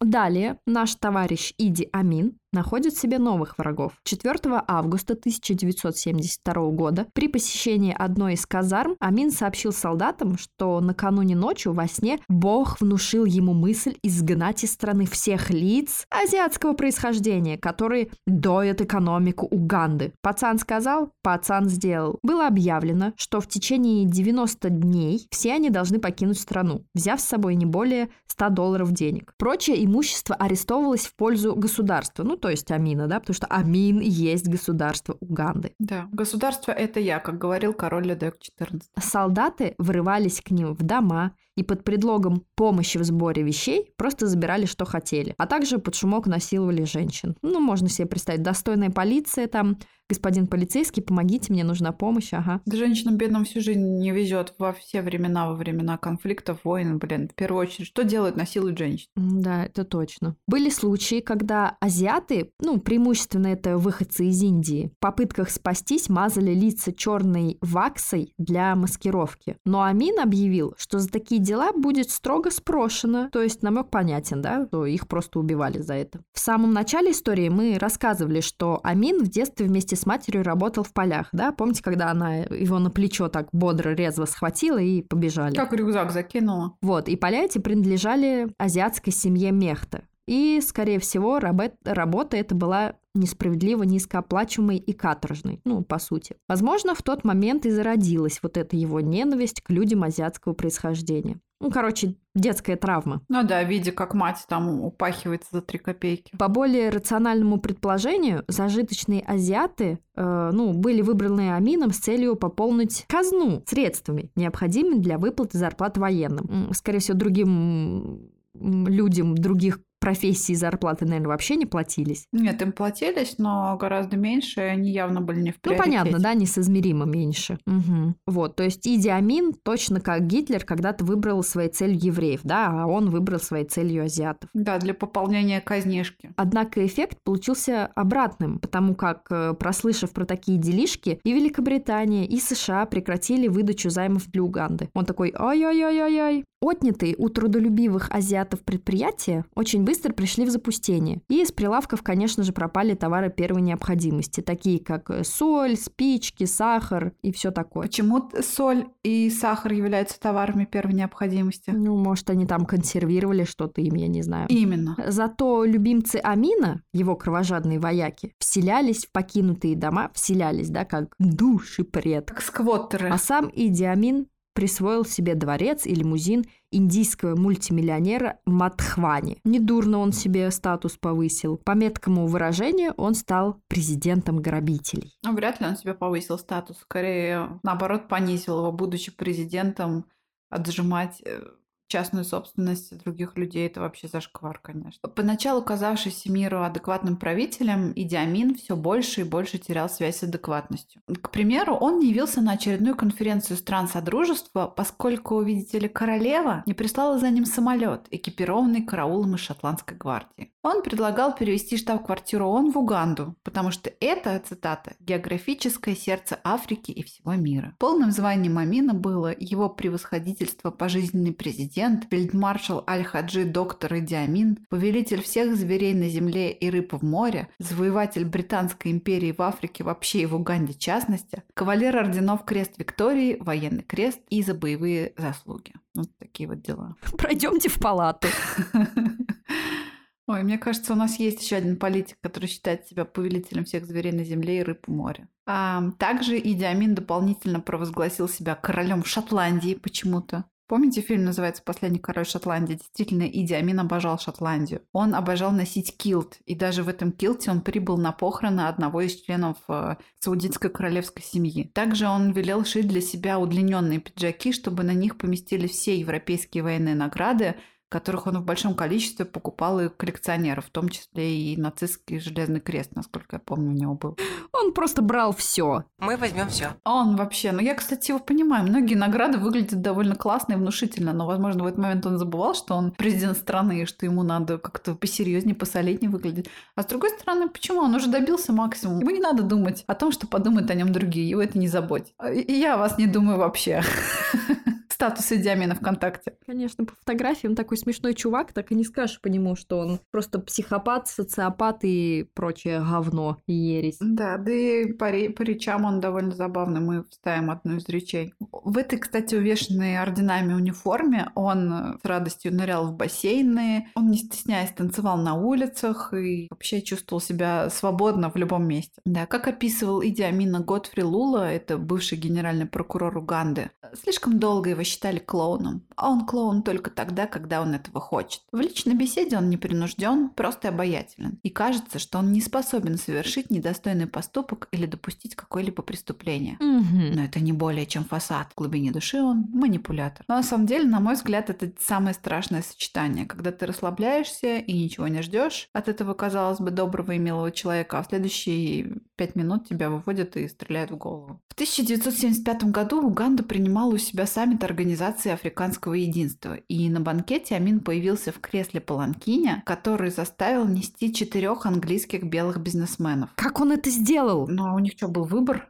[0.00, 3.92] Далее наш товарищ Иди Амин находит себе новых врагов.
[4.04, 11.72] 4 августа 1972 года при посещении одной из казарм Амин сообщил солдатам, что накануне ночью
[11.72, 18.80] во сне Бог внушил ему мысль изгнать из страны всех лиц азиатского происхождения, которые доят
[18.80, 20.14] экономику Уганды.
[20.22, 22.18] Пацан сказал, пацан сделал.
[22.22, 27.56] Было объявлено, что в течение 90 дней все они должны покинуть страну, взяв с собой
[27.56, 29.32] не более 100 долларов денег.
[29.38, 34.48] Прочее имущество арестовывалось в пользу государства, ну то есть Амина, да, потому что Амин есть
[34.48, 35.72] государство Уганды.
[35.78, 38.82] Да, государство это я, как говорил король Ледек XIV.
[39.00, 44.66] Солдаты врывались к ним в дома и под предлогом помощи в сборе вещей просто забирали,
[44.66, 45.34] что хотели.
[45.38, 47.34] А также под шумок насиловали женщин.
[47.40, 52.60] Ну, можно себе представить, достойная полиция там, господин полицейский, помогите, мне нужна помощь, ага.
[52.66, 57.28] Да женщинам бедным всю жизнь не везет во все времена, во времена конфликтов, войн, блин,
[57.28, 58.36] в первую очередь, что делают?
[58.36, 59.08] Насилуют женщин.
[59.16, 60.36] Да, это точно.
[60.46, 66.92] Были случаи, когда азиаты, ну, преимущественно это выходцы из Индии, в попытках спастись мазали лица
[66.92, 69.56] черной ваксой для маскировки.
[69.64, 73.28] Но Амин объявил, что за такие дела будет строго спрошено.
[73.30, 76.20] То есть намек понятен, да, то их просто убивали за это.
[76.32, 80.92] В самом начале истории мы рассказывали, что Амин в детстве вместе с матерью работал в
[80.92, 81.52] полях, да?
[81.52, 85.54] Помните, когда она его на плечо так бодро, резво схватила и побежали?
[85.54, 86.76] Как рюкзак закинула.
[86.80, 90.04] Вот, и поля эти принадлежали азиатской семье Мехта.
[90.26, 96.36] И, скорее всего, работа эта была несправедливо низкооплачиваемой и каторжной, ну, по сути.
[96.48, 101.38] Возможно, в тот момент и зародилась вот эта его ненависть к людям азиатского происхождения.
[101.60, 103.22] Ну, короче, детская травма.
[103.28, 106.36] Ну да, видя, как мать там упахивается за три копейки.
[106.36, 113.62] По более рациональному предположению, зажиточные азиаты, э, ну, были выбраны Амином с целью пополнить казну
[113.66, 116.70] средствами, необходимыми для выплаты зарплат военным.
[116.74, 122.26] Скорее всего, другим людям других профессий зарплаты, наверное, вообще не платились.
[122.30, 125.82] Нет, им платились, но гораздо меньше, они явно были не в Ну, приоритете.
[125.82, 127.56] понятно, да, несоизмеримо меньше.
[127.64, 128.14] Мгм.
[128.26, 132.86] Вот, то есть Иди Амин точно как Гитлер когда-то выбрал своей целью евреев, да, а
[132.86, 134.50] он выбрал своей целью азиатов.
[134.52, 136.32] Да, для пополнения казнишки.
[136.36, 142.84] Однако эффект получился обратным, потому как, э, прослышав про такие делишки, и Великобритания, и США
[142.84, 144.90] прекратили выдачу займов для Уганды.
[144.92, 146.44] Он такой «Ай-яй-яй-яй-яй».
[146.64, 151.20] Отнятые у трудолюбивых азиатов предприятия очень быстро пришли в запустение.
[151.28, 157.12] И из прилавков, конечно же, пропали товары первой необходимости, такие как э, соль, спички, сахар
[157.20, 157.86] и все такое.
[157.86, 161.68] Почему соль и сахар являются товарами первой необходимости?
[161.70, 164.48] Ну, может, они там консервировали что-то им, я не знаю.
[164.48, 164.96] Именно.
[165.08, 172.36] Зато любимцы Амина, его кровожадные вояки, вселялись в покинутые дома, вселялись, да, как души предков.
[172.38, 173.10] Как сквоттеры.
[173.10, 179.38] А сам Иди Амин присвоил себе дворец и лимузин индийского мультимиллионера Матхвани.
[179.44, 181.60] Недурно он себе статус повысил.
[181.64, 185.12] По меткому выражению он стал президентом грабителей.
[185.22, 186.78] Ну, вряд ли он себе повысил статус.
[186.78, 190.06] Скорее, наоборот, понизил его, будучи президентом,
[190.50, 191.42] отжимать э,
[191.86, 193.66] частную собственность других людей.
[193.66, 195.08] Это вообще зашквар, конечно.
[195.08, 201.02] Поначалу казавшийся миру адекватным правителем, Иди Амин все больше и больше терял связь с адекватностью.
[201.06, 206.74] К примеру, он не явился на очередную конференцию стран Содружества, поскольку, видите ли, королева не
[206.74, 210.53] прислала за ним самолет, экипированный караулом из шотландской гвардии.
[210.64, 217.04] Он предлагал перевести штаб-квартиру ООН в Уганду, потому что это, цитата, «географическое сердце Африки и
[217.04, 217.76] всего мира».
[217.78, 225.54] Полным званием Амина было его превосходительство пожизненный президент, фельдмаршал Аль-Хаджи доктор Иди Амин, повелитель всех
[225.54, 230.34] зверей на земле и рыб в море, завоеватель Британской империи в Африке вообще и в
[230.34, 235.74] Уганде в частности, кавалер орденов Крест Виктории, военный крест и за боевые заслуги.
[235.94, 236.96] Вот такие вот дела.
[237.18, 238.28] Пройдемте в палату.
[240.26, 244.12] Ой, мне кажется, у нас есть еще один политик, который считает себя повелителем всех зверей
[244.12, 245.28] на земле и рыб в море.
[245.46, 250.44] А, также Иди Амин дополнительно провозгласил себя королем Шотландии почему-то.
[250.66, 252.76] Помните, фильм называется «Последний король Шотландии»?
[252.76, 254.80] Действительно, Иди Амин обожал Шотландию.
[254.92, 259.14] Он обожал носить килт, и даже в этом килте он прибыл на похороны одного из
[259.14, 261.70] членов э, саудитской королевской семьи.
[261.74, 266.94] Также он велел шить для себя удлиненные пиджаки, чтобы на них поместили все европейские военные
[266.94, 267.56] награды,
[267.94, 272.90] которых он в большом количестве покупал и коллекционеров, в том числе и нацистский железный крест,
[272.96, 274.18] насколько я помню, у него был.
[274.52, 275.84] Он просто брал все.
[276.00, 276.74] Мы возьмем все.
[276.84, 281.24] Он вообще, ну я, кстати, его понимаю, многие награды выглядят довольно классно и внушительно, но,
[281.24, 284.96] возможно, в этот момент он забывал, что он президент страны, и что ему надо как-то
[284.96, 286.48] посерьезнее, посолиднее выглядеть.
[286.74, 287.78] А с другой стороны, почему?
[287.78, 289.02] Он уже добился максимума.
[289.02, 292.12] Ему не надо думать о том, что подумают о нем другие, его это не заботит.
[292.28, 293.84] И я о вас не думаю вообще.
[294.94, 296.34] Статус Иди Амина ВКонтакте.
[296.46, 299.98] Конечно, по фотографии он такой смешной чувак, так и не скажешь по нему, что он
[300.12, 303.96] просто психопат, социопат и прочее говно и ересь.
[303.98, 306.80] Да, да и по, по речам он довольно забавный.
[306.80, 308.34] Мы вставим одну из речей.
[308.38, 314.70] В этой, кстати, увешанной орденами униформе он с радостью нырял в бассейны, он, не стесняясь,
[314.70, 319.00] танцевал на улицах и вообще чувствовал себя свободно в любом месте.
[319.04, 324.83] Да, как описывал Иди Амина Готфри Лула, это бывший генеральный прокурор Уганды, слишком долго его
[324.84, 325.82] считали клоуном.
[325.96, 328.42] А он клоун только тогда, когда он этого хочет.
[328.52, 331.38] В личной беседе он не принужден, просто обаятелен.
[331.42, 336.56] И кажется, что он не способен совершить недостойный поступок или допустить какое-либо преступление.
[336.60, 337.12] Мгм.
[337.14, 338.48] Но это не более чем фасад.
[338.52, 340.24] В глубине души он манипулятор.
[340.28, 344.72] Но на самом деле, на мой взгляд, это самое страшное сочетание, когда ты расслабляешься и
[344.72, 349.36] ничего не ждешь от этого, казалось бы, доброго и милого человека, а в следующие пять
[349.36, 351.40] минут тебя выводят и стреляют в голову.
[351.48, 357.78] В 1975 году Уганда принимала у себя саммит Организации Африканского единства, и на банкете Амин
[357.78, 363.30] появился в кресле паланкиня, который заставил нести четырех английских белых бизнесменов.
[363.36, 364.48] Как он это сделал?
[364.48, 365.68] Ну, а у них что, был выбор?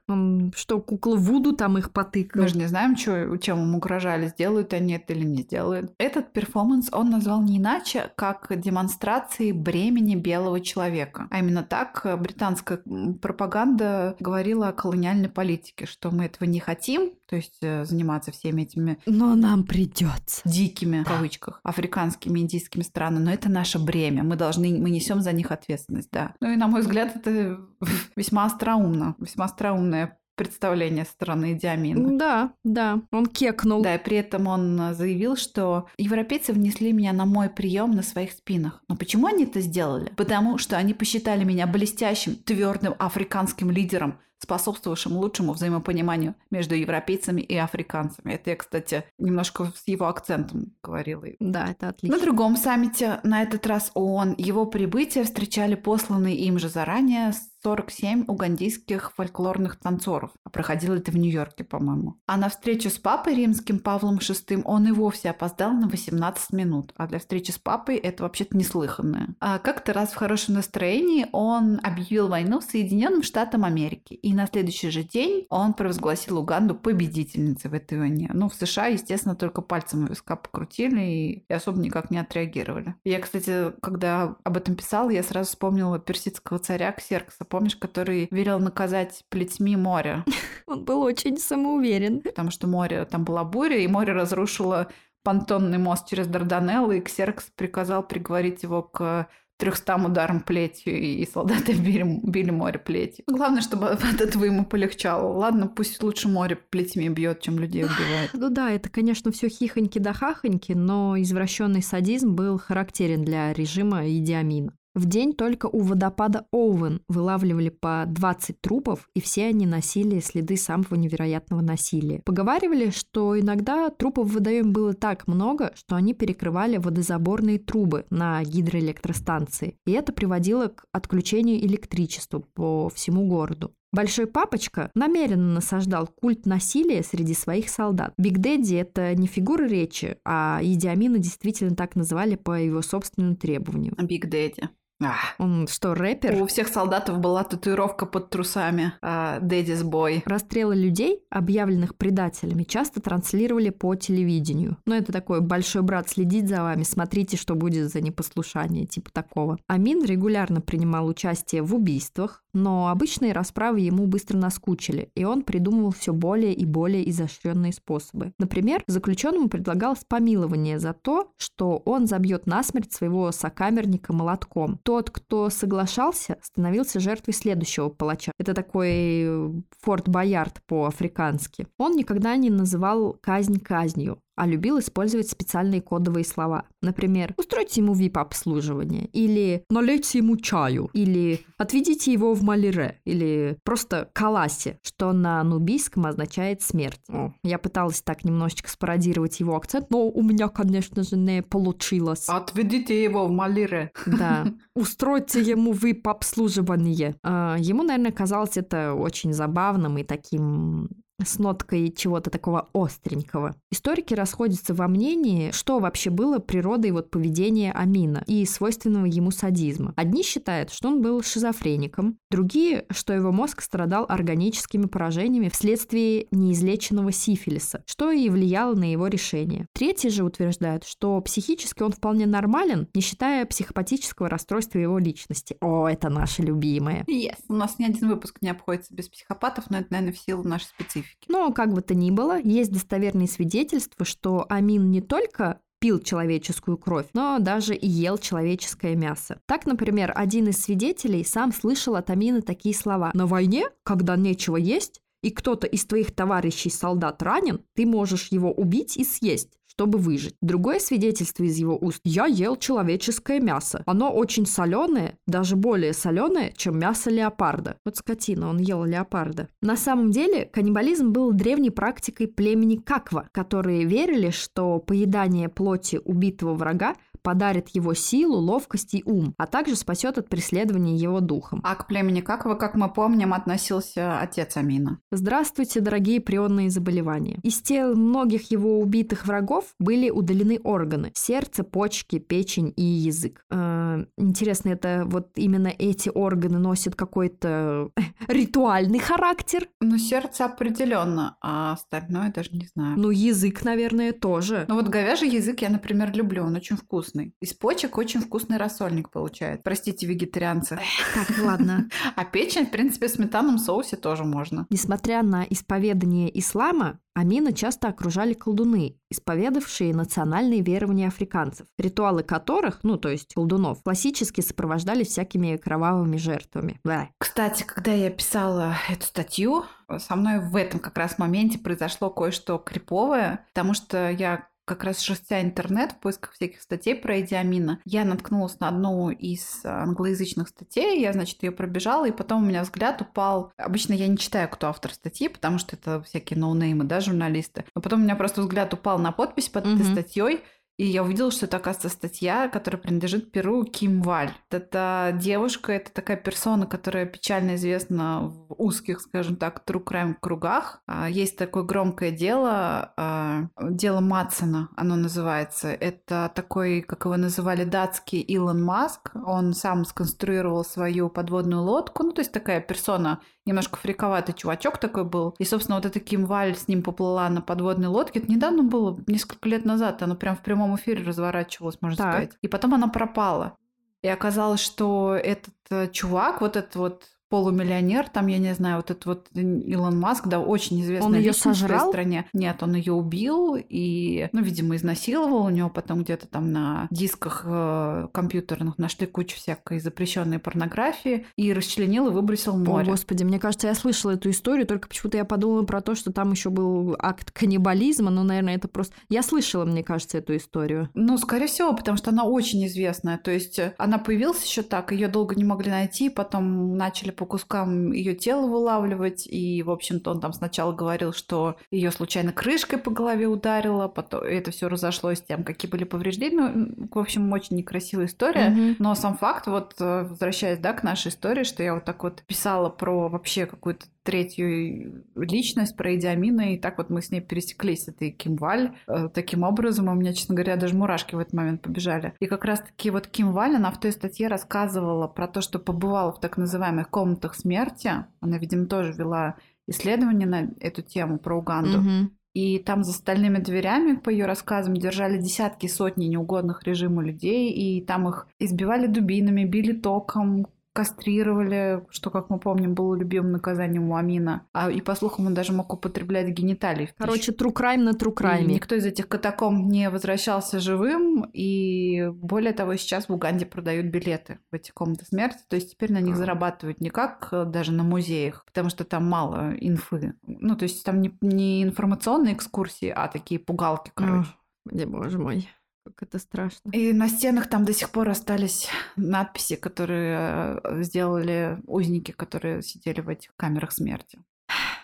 [0.57, 2.41] Что, кукла Вуду там их потыкал?
[2.41, 5.93] Мы же не знаем, чё, чем им угрожали, сделают они это или не сделают.
[5.99, 11.29] Этот перформанс он назвал не иначе, как демонстрацией бремени белого человека.
[11.31, 12.81] А именно так э, британская
[13.21, 18.63] пропаганда говорила о колониальной политике, что мы этого не хотим, то есть э, заниматься всеми
[18.63, 20.43] этими Но нам придется.
[20.45, 25.33] дикими, в кавычках, африканскими, индийскими странами, но это наше бремя, мы должны, мы несем за
[25.33, 26.35] них ответственность, да.
[26.41, 27.59] Ну и, на мой взгляд, это
[28.17, 32.19] весьма остроумно, весьма остроумная представление стороны Диамина.
[32.19, 33.83] Да, да, он кекнул.
[33.83, 38.33] Да, и при этом он заявил, что европейцы внесли меня на мой прием на своих
[38.33, 38.83] спинах.
[38.89, 40.13] Но почему они это сделали?
[40.17, 47.57] Потому что они посчитали меня блестящим, твердым африканским лидером, способствовавшим лучшему взаимопониманию между европейцами и
[47.57, 48.35] африканцами.
[48.35, 51.25] Это я, кстати, немножко с его акцентом говорила.
[51.41, 52.19] Да, это отлично.
[52.19, 57.33] На другом саммите, на этот раз ООН, его прибытие встречали посланные им же заранее
[57.65, 60.31] 47 угандийских фольклорных танцоров.
[60.45, 62.21] А проходило это в Нью-Йорке, по-моему.
[62.27, 66.93] А на встречу с папой римским Павлом VI он и вовсе опоздал на 18 минут.
[66.97, 69.35] А для встречи с папой это вообще-то неслыханное.
[69.41, 74.13] А как-то раз в хорошем настроении он объявил войну Соединенным Штатам Америки.
[74.13, 78.31] И на следующий же день он провозгласил Уганду победительницей в этой войне.
[78.35, 82.95] Ну, в США, естественно, только пальцем виска покрутили и, и особо никак не отреагировали.
[83.05, 88.59] Я, кстати, когда об этом писала, я сразу вспомнила персидского царя Ксеркса помнишь, который велел
[88.59, 90.25] наказать плетьми море.
[90.67, 92.21] Он был очень самоуверен.
[92.21, 94.89] Потому что море, там была буря, и море разрушило
[95.23, 101.73] понтонный мост через Дарданеллы, и Ксеркс приказал приговорить его к трехстам ударам плетью, и солдаты
[101.79, 103.25] били, били море плетью.
[103.29, 105.33] Главное, чтобы от этого ему полегчало.
[105.39, 108.31] Ладно, пусть лучше море плетьми бьет, чем людей убивает.
[108.33, 114.09] Ну да, это, конечно, все хихоньки да хахоньки, но извращенный садизм был характерен для режима
[114.09, 114.73] Иди Амина.
[114.95, 120.57] В день только у водопада Оуэн вылавливали по 20 трупов, и все они носили следы
[120.57, 122.23] самого невероятного насилия.
[122.25, 128.45] Поговаривали, что иногда трупов в водоеме было так много, что они перекрывали водозаборные трубы на
[128.45, 133.73] гидроэлектростанции, и это приводило к отключению электричества по всему городу.
[133.95, 138.13] Большой папочка намеренно насаждал культ насилия среди своих солдат.
[138.19, 143.37] Big Daddy – это не фигура речи, а Иди Амина действительно так называли по его собственному
[143.37, 143.95] требованию.
[143.97, 144.69] Big Daddy.
[145.05, 145.35] Ах.
[145.39, 146.43] Он что, рэпер?
[146.43, 150.23] У всех солдатов была татуировка под трусами «Дэддис Бой».
[150.27, 154.79] Расстрелы людей, объявленных предателями, часто транслировали по телевидению.
[154.87, 159.59] Но это такой большой брат следит за вами, смотрите, что будет за непослушание, типа такого.
[159.67, 165.91] Амин регулярно принимал участие в убийствах, но обычные расправы ему быстро наскучили, и он придумывал
[165.91, 168.33] все более и более изощренные способы.
[168.39, 174.81] Например, заключенному предлагалось помилование за то, что он забьет насмерть своего сокамерника молотком.
[174.83, 178.33] Тот, кто соглашался, становился жертвой следующего палача.
[178.39, 181.67] Это такой Форт Боярд по-африкански.
[181.79, 186.65] Он никогда не называл казнь казнью а любил использовать специальные кодовые слова.
[186.83, 194.11] Например, «устройте ему VIP-обслуживание» или «налейте ему чаю» или «отведите его в Малире» или просто
[194.13, 197.01] «каласи», что на нубийском означает «смерть».
[197.09, 202.27] О, я пыталась так немножечко спародировать его акцент, но у меня, конечно же, не получилось.
[202.29, 203.91] «Отведите его в Малире».
[204.07, 204.47] Да.
[204.75, 207.17] «Устройте ему VIP-обслуживание».
[207.23, 210.89] А, ему, наверное, казалось это очень забавным и таким
[211.23, 213.55] с ноткой чего-то такого остренького.
[213.71, 219.93] Историки расходятся во мнении, что вообще было природой вот поведения Амина и свойственного ему садизма.
[219.97, 227.13] Одни считают, что он был шизофреником, другие, что его мозг страдал органическими поражениями вследствие неизлеченного
[227.13, 229.67] сифилиса, что и влияло на его решение.
[229.73, 235.57] Третьи же утверждают, что психически он вполне нормален, не считая психопатического расстройства его личности.
[235.61, 237.05] О, это наше любимое.
[237.05, 237.37] Yes.
[237.49, 240.67] У нас ни один выпуск не обходится без психопатов, но это, наверное, в силу нашей
[240.67, 241.27] специфики специфики.
[241.29, 246.79] Но, как бы то ни было, есть достоверные свидетельства, что Амин не только пил человеческую
[246.79, 249.39] кровь, но даже и ел человеческое мясо.
[249.47, 253.11] Так, например, один из свидетелей сам слышал от Амина такие слова.
[253.13, 258.53] «На войне, когда нечего есть, и кто-то из твоих товарищей солдат ранен, ты можешь его
[258.53, 260.37] убить и съесть чтобы выжить.
[260.41, 262.01] Другое свидетельство из его уст.
[262.05, 263.83] Я ел человеческое мясо.
[263.87, 267.77] Оно очень соленое, даже более соленое, чем мясо леопарда.
[267.85, 269.49] Вот скотина, он ел леопарда.
[269.61, 276.55] На самом деле, каннибализм был древней практикой племени Каква, которые верили, что поедание плоти убитого
[276.55, 276.95] врага
[277.25, 281.61] подарит его силу, ловкость и ум, а также спасет от преследования его духом.
[281.65, 285.01] А к племени Какова, как мы помним, относился отец Амина.
[285.11, 287.41] Здравствуйте, дорогие прионные заболевания.
[287.43, 293.43] Из тел многих его убитых врагов были удалены органы– сердце, почки, печень и язык.
[293.51, 297.89] Э, интересно, это вот именно эти органы носят какой-то
[298.29, 299.69] ритуальный характер?
[299.81, 302.99] Ну, сердце определенно, а остальное даже не знаю.
[302.99, 304.67] Ну, язык, наверное, тоже.
[304.69, 307.35] Ну, вот говяжий язык я, например, люблю, он очень вкусный вкусный.
[307.41, 309.63] Из почек очень вкусный рассольник получает.
[309.63, 310.79] Простите, вегетарианцы.
[311.15, 311.89] Так, ладно.
[312.17, 314.67] А печень, в принципе, в сметанном соусе тоже можно.
[314.71, 322.97] Несмотря на исповедание ислама, Амина часто окружали колдуны, исповедавшие национальные верования африканцев, ритуалы которых, ну
[322.97, 326.81] то есть колдунов, классически сопровождались всякими кровавыми жертвами.
[326.85, 327.09] Да.
[327.19, 329.65] Кстати, когда я писала эту статью,
[329.99, 335.01] Со мной в этом как раз моменте произошло кое-что криповое, потому что я как раз
[335.01, 341.01] шерстя интернет в поисках всяких статей про Идиамина, я наткнулась на одну из англоязычных статей,
[341.01, 343.53] я, значит, ее пробежала, и потом у меня взгляд упал.
[343.57, 347.65] Обычно я не читаю, кто автор статьи, потому что это всякие ноунеймы, да, журналисты.
[347.75, 349.75] Но потом у меня просто взгляд упал на подпись под mm-hmm.
[349.75, 350.41] этой статьей,
[350.77, 354.33] и я увидела, что это, оказывается, статья, которая принадлежит Перу Ким Валь.
[354.51, 360.83] Это девушка, это такая персона, которая печально известна в узких, скажем так, true crime кругах.
[360.87, 365.69] А, есть такое громкое дело, а, дело Матсона, оно называется.
[365.69, 369.13] Это такой, как его называли, датский Илон Маск.
[369.15, 372.03] Он сам сконструировал свою подводную лодку.
[372.03, 375.35] Ну, то есть такая персона немножко фриковатый чувачок такой был.
[375.39, 378.21] И, собственно, вот эта Ким Валь с ним поплыла на подводной лодке.
[378.21, 380.03] Это недавно было, несколько лет назад.
[380.03, 382.13] Оно прям в прямом эфире разворачивалось, можно так.
[382.13, 382.39] сказать.
[382.43, 383.57] И потом она пропала.
[384.03, 387.05] И оказалось, что этот э, чувак, вот этот вот
[387.35, 391.33] полумиллионер, там, я не знаю, вот этот вот Илон Маск, да, очень известный он ее
[391.33, 391.89] сожрал?
[391.89, 392.27] в стране.
[392.33, 395.47] Нет, он ее убил и, ну, видимо, изнасиловал.
[395.47, 401.53] У него потом где-то там на дисках э, компьютерных нашли кучу всякой запрещенной порнографии и
[401.53, 402.87] расчленил и выбросил в море.
[402.87, 406.13] О, господи, мне кажется, я слышала эту историю, только почему-то я подумала про то, что
[406.13, 408.95] там еще был акт каннибализма, но, наверное, это просто...
[409.09, 410.89] Я слышала, мне кажется, эту историю.
[410.95, 413.19] Ну, скорее всего, потому что она очень известная.
[413.19, 417.27] То есть э, она появилась еще так, ее долго не могли найти, потом начали по
[417.27, 419.27] кускам ее тела вылавливать.
[419.27, 424.25] И, в общем-то, он там сначала говорил, что ее случайно крышкой по голове ударило, потом
[424.25, 426.37] это все разошлось тем, какие были повреждения.
[426.37, 428.51] Ну, в общем, очень некрасивая история.
[428.51, 428.77] Mm-hmm.
[428.79, 432.23] Но сам факт, вот э, возвращаясь, да, к нашей истории, что я вот так вот
[432.27, 437.89] писала про вообще какую-то третью личность про Идиамина, и так вот мы с ней пересеклись,
[437.89, 438.77] этой Кимваль.
[438.87, 442.15] Э, таким образом, у меня, честно говоря, даже мурашки в этот момент побежали.
[442.21, 446.21] И как раз-таки вот Кимваль, она в той статье рассказывала про то, что побывала в
[446.21, 447.91] так называемых комнатах смерти.
[448.21, 449.37] Она, видимо, тоже вела
[449.67, 451.79] исследование на эту тему про Уганду.
[451.79, 452.11] Угу.
[452.35, 457.81] И там за стальными дверями, по ее рассказам, держали десятки, сотни неугодных режиму людей, и
[457.81, 463.97] там их избивали дубинами, били током, кастрировали, что, как мы помним, было любимым наказанием у
[463.97, 464.49] Амина.
[464.53, 466.93] А, и, по слухам, он даже мог употреблять гениталии.
[466.99, 468.51] Короче, crime на.
[468.51, 471.31] И никто из этих катакомб не возвращался живым.
[471.33, 475.39] И более того, сейчас в Уганде продают билеты в эти комнаты смерти.
[475.49, 479.09] То есть теперь на них зарабатывают не как э, даже на музеях, потому что там
[479.09, 480.15] мало инфы.
[480.27, 484.29] Ну, то есть там не, не информационные экскурсии, а такие пугалки, короче.
[484.67, 485.49] О, боже мой.
[485.85, 486.71] Как это страшно.
[486.71, 493.01] И на стенах там до сих пор остались надписи, которые э, сделали узники, которые сидели
[493.03, 494.19] в этих камерах смерти.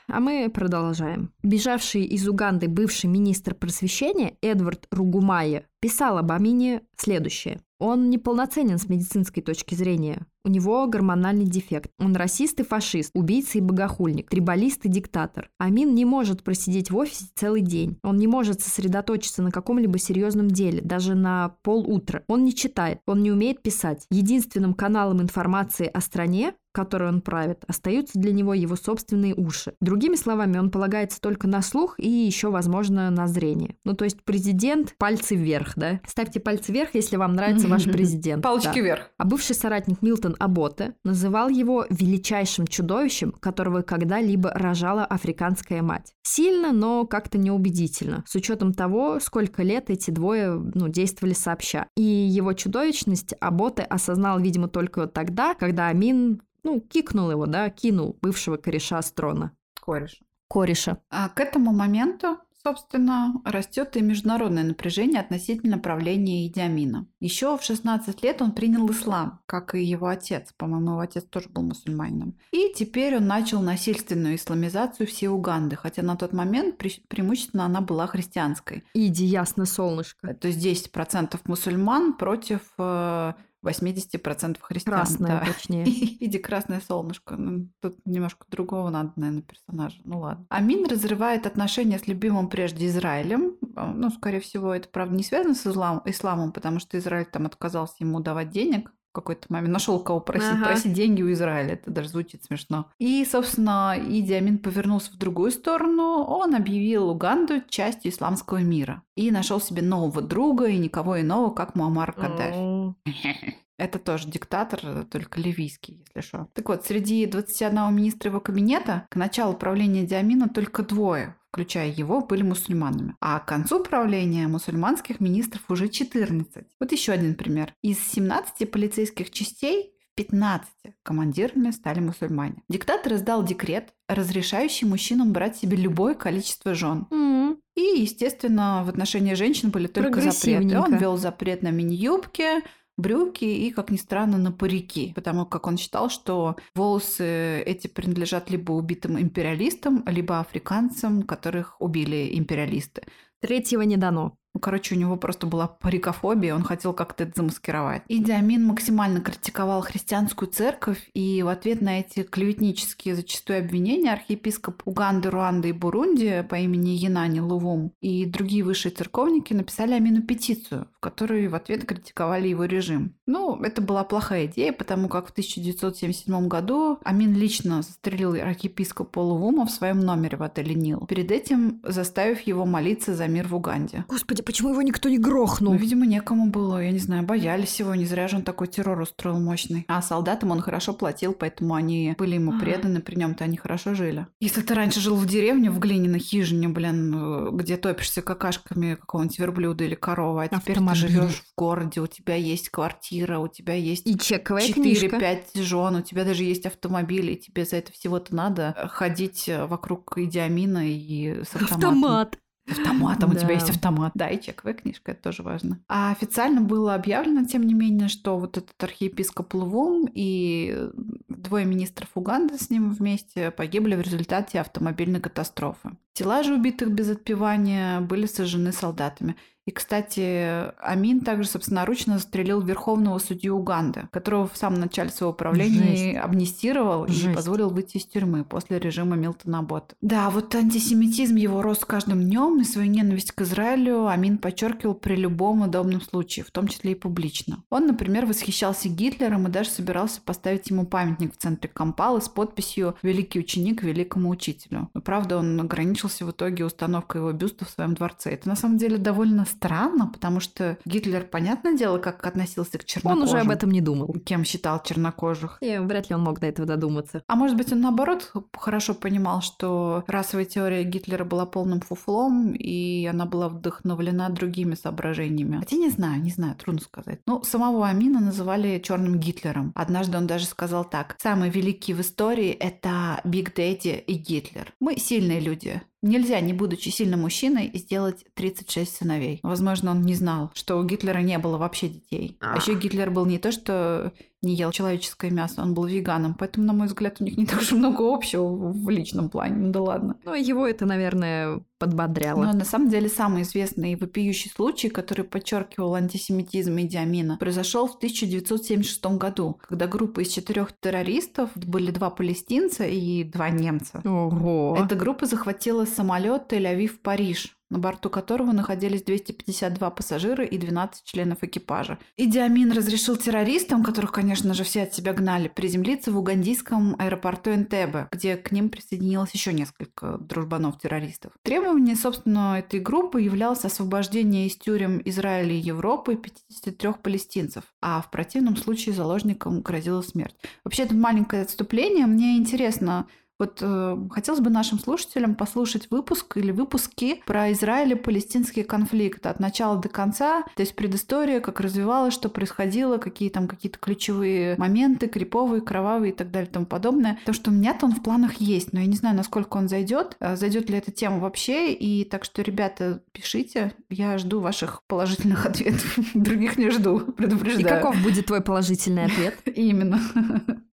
[0.08, 1.32] А мы продолжаем.
[1.42, 7.60] Бежавший из Уганды бывший министр просвещения Эдвард Ругумая писал об Амине следующее.
[7.78, 10.26] Он неполноценен с медицинской точки зрения.
[10.44, 11.90] У него гормональный дефект.
[11.98, 15.50] Он расист и фашист, убийца и богохульник, трибалист и диктатор.
[15.58, 17.98] Амин не может просидеть в офисе целый день.
[18.02, 22.22] Он не может сосредоточиться на каком-либо серьезном деле, даже на полутра.
[22.26, 24.06] Он не читает, он не умеет писать.
[24.10, 29.74] Единственным каналом информации о стране которой он правит, остаются для него его собственные уши.
[29.80, 33.76] Другими словами, он полагается только на слух и еще, возможно, на зрение.
[33.84, 36.00] Ну, то есть президент пальцы вверх, да?
[36.06, 38.42] Ставьте пальцы вверх, если вам нравится ваш президент.
[38.42, 38.80] Палочки да.
[38.80, 39.10] вверх.
[39.18, 46.14] А бывший соратник Милтон Джонатан Аботе называл его величайшим чудовищем, которого когда-либо рожала африканская мать.
[46.22, 51.86] Сильно, но как-то неубедительно, с учетом того, сколько лет эти двое ну, действовали сообща.
[51.96, 58.16] И его чудовищность Аботе осознал, видимо, только тогда, когда Амин ну, кикнул его, да, кинул
[58.20, 59.52] бывшего кореша с трона.
[59.80, 60.24] Кореша.
[60.48, 60.98] Кореша.
[61.10, 67.06] А к этому моменту Собственно, растет и международное напряжение относительно правления Идиамина.
[67.18, 70.52] Еще в 16 лет он принял ислам, как и его отец.
[70.58, 72.36] По-моему, его отец тоже был мусульманином.
[72.52, 77.80] И теперь он начал насильственную исламизацию всей Уганды, хотя на тот момент пре- преимущественно она
[77.80, 78.84] была христианской.
[78.92, 80.34] Иди, ясно, солнышко.
[80.34, 83.32] То есть 10% мусульман против э,
[83.64, 84.96] 80% христиан.
[84.96, 85.52] Красное, да.
[85.52, 85.84] точнее.
[85.86, 87.36] Иди красное солнышко.
[87.36, 90.00] Ну, тут немножко другого надо, наверное, персонажа.
[90.04, 90.46] Ну ладно.
[90.48, 93.56] Амин разрывает отношения с любимым прежде Израилем.
[93.76, 97.46] А, ну, скорее всего, это, правда, не связано с ислам, исламом, потому что Израиль там
[97.46, 100.66] отказался ему давать денег какой-то момент нашел кого просить, ага.
[100.66, 101.74] просить деньги у Израиля.
[101.74, 102.90] Это даже звучит смешно.
[102.98, 106.24] И, собственно, Иди Амин повернулся в другую сторону.
[106.24, 109.02] Он объявил Уганду частью исламского мира.
[109.16, 112.94] И нашел себе нового друга и никого иного, как Муаммар Каддафи.
[113.80, 116.48] Это тоже диктатор, только ливийский, если что.
[116.52, 122.20] Так вот, среди 21 министра его кабинета к началу правления Диамина только двое включая его,
[122.20, 123.16] были мусульманами.
[123.20, 126.64] А к концу правления мусульманских министров уже 14.
[126.78, 127.74] Вот еще один пример.
[127.82, 130.68] Из 17 полицейских частей в 15
[131.02, 132.62] командирами стали мусульмане.
[132.68, 137.08] Диктатор издал декрет, разрешающий мужчинам брать себе любое количество жен.
[137.10, 140.78] М, И, естественно, в отношении женщин были только запреты.
[140.78, 142.62] Он ввел запрет на мини-юбки,
[143.00, 148.50] брюки и, как ни странно, на парики, потому как он считал, что волосы эти принадлежат
[148.50, 153.02] либо убитым империалистам, либо африканцам, которых убили империалисты.
[153.40, 154.36] Третьего не дано.
[154.54, 158.02] Ну, короче, у него просто была парикофобия, он хотел как-то это замаскировать.
[158.40, 165.30] Амин максимально критиковал христианскую церковь, и в ответ на эти клеветнические зачастую обвинения архиепископ Уганды,
[165.30, 171.00] Руанды и Бурунди по имени Янани Лувум и другие высшие церковники написали Амину петицию, в
[171.00, 173.14] которой в ответ критиковали его режим.
[173.26, 179.66] Ну, это была плохая идея, потому как в 1977 году Амин лично застрелил архиепископа Лувума
[179.66, 184.04] в своем номере в отеле Нил, перед этим заставив его молиться за мир в Уганде.
[184.08, 185.72] Господи, почему его никто не грохнул?
[185.72, 189.00] Ну, видимо, некому было, я не знаю, боялись его, не зря же он такой террор
[189.00, 189.84] устроил мощный.
[189.88, 192.60] А солдатам он хорошо платил, поэтому они были ему Ага.
[192.60, 194.26] преданы, при нем то они хорошо жили.
[194.40, 199.84] Если ты раньше жил в деревне, в глиняной хижине, блин, где топишься какашками какого-нибудь верблюда
[199.84, 201.02] или коровы, а теперь Автомобиль.
[201.02, 205.06] ты живешь в городе, у тебя есть квартира, у тебя есть И чековая книжка.
[205.16, 209.66] 4-5 жен, у тебя даже есть автомобиль, и тебе за это всего-то надо ходить э,
[209.66, 211.64] вокруг Идиамина и с автоматом.
[211.64, 212.38] Автомат.
[212.68, 214.12] Автоматом, у тебя есть автомат.
[214.14, 215.80] Да, и чековая книжка, это тоже важно.
[215.88, 220.90] А официально было объявлено, тем не менее, что вот этот архиепископ Лувум и
[221.28, 225.90] двое министров Уганды с ним вместе погибли в результате автомобильной катастрофы.
[226.20, 229.36] Тела же убитых без отпевания были сожжены солдатами.
[229.66, 236.20] И, кстати, Амин также собственноручно застрелил верховного судью Уганды, которого в самом начале своего правления
[236.20, 237.36] амнистировал и Жесть.
[237.36, 239.94] позволил выйти из тюрьмы после режима Милтона Ботта.
[240.00, 244.94] Да, вот антисемитизм его рос с каждым днем, и свою ненависть к Израилю Амин подчеркивал
[244.94, 247.62] при любом удобном случае, в том числе и публично.
[247.70, 252.96] Он, например, восхищался Гитлером и даже собирался поставить ему памятник в центре Кампалы с подписью
[253.02, 254.88] «Великий ученик великому учителю».
[254.94, 258.30] Но, правда, он ограничился в итоге установкой его бюста в своем дворце.
[258.30, 262.86] Это на самом деле довольно странно, потому что Гитлер, понятное дело, как относился к Он
[262.86, 263.22] чернокожим.
[263.24, 264.14] уже об этом не думал.
[264.24, 265.58] Кем считал чернокожих.
[265.60, 267.22] И вряд ли он мог до этого додуматься.
[267.26, 273.06] А может быть, он наоборот хорошо понимал, что расовая теория Гитлера была полным фуфлом, и
[273.06, 275.58] она была вдохновлена другими соображениями.
[275.58, 277.20] Хотя не знаю, не знаю, трудно сказать.
[277.26, 279.72] Ну, самого Амина называли черным Гитлером.
[279.74, 281.16] Однажды он даже сказал так.
[281.20, 284.72] Самые великие в истории— это Биг Дэдди и Гитлер.
[284.80, 285.82] Мы сильные люди.
[286.02, 289.40] Нельзя, не будучи сильным мужчиной, сделать 36 сыновей.
[289.42, 292.38] Возможно, он не знал, что у Гитлера не было вообще детей.
[292.40, 296.34] А еще Гитлер был не то, что не ел человеческое мясо, он был веганом.
[296.34, 299.56] Поэтому, на мой взгляд, у них не так уж много общего в личном плане.
[299.56, 300.16] Ну да ладно.
[300.24, 302.44] Но его это, наверное, подбодряло.
[302.44, 307.86] Но на самом деле самый известный и вопиющий случай, который подчеркивал антисемитизм Иди Амина, произошел
[307.86, 314.00] в 1976 году, когда группа из четырех террористов, были два палестинца и два немца.
[314.04, 314.78] Ого.
[314.82, 321.98] Эта группа захватила самолет Тель-Авив-Париж, на борту которого находились 252 пассажира и 12 членов экипажа.
[322.16, 327.50] Иди Амин разрешил террористам, которых, конечно же, все от себя гнали, приземлиться в угандийском аэропорту
[327.50, 331.32] Энтебе, где к ним присоединилось еще несколько дружбанов-террористов.
[331.42, 338.10] Требование, собственно, этой группы являлось освобождение из тюрем Израиля и Европы 53 палестинцев, а в
[338.10, 340.34] противном случае заложникам грозила смерть.
[340.64, 342.06] Вообще, это маленькое отступление.
[342.06, 343.06] Мне интересно,
[343.40, 349.26] вот э, хотелось бы нашим слушателям послушать выпуск или выпуски про Израиль и палестинский конфликт
[349.26, 354.54] от начала до конца, то есть предыстория, как развивалась, что происходило, какие там какие-то ключевые
[354.58, 357.18] моменты, криповые, кровавые и так далее и тому подобное.
[357.24, 360.16] То, что у меня-то он в планах есть, но я не знаю, насколько он зайдет,
[360.20, 365.46] э, зайдет ли эта тема вообще, и так что, ребята, пишите, я жду ваших положительных
[365.46, 367.80] ответов, других не жду, И предупреждаю.
[367.80, 369.34] каков будет твой положительный ответ?
[369.46, 369.98] Именно.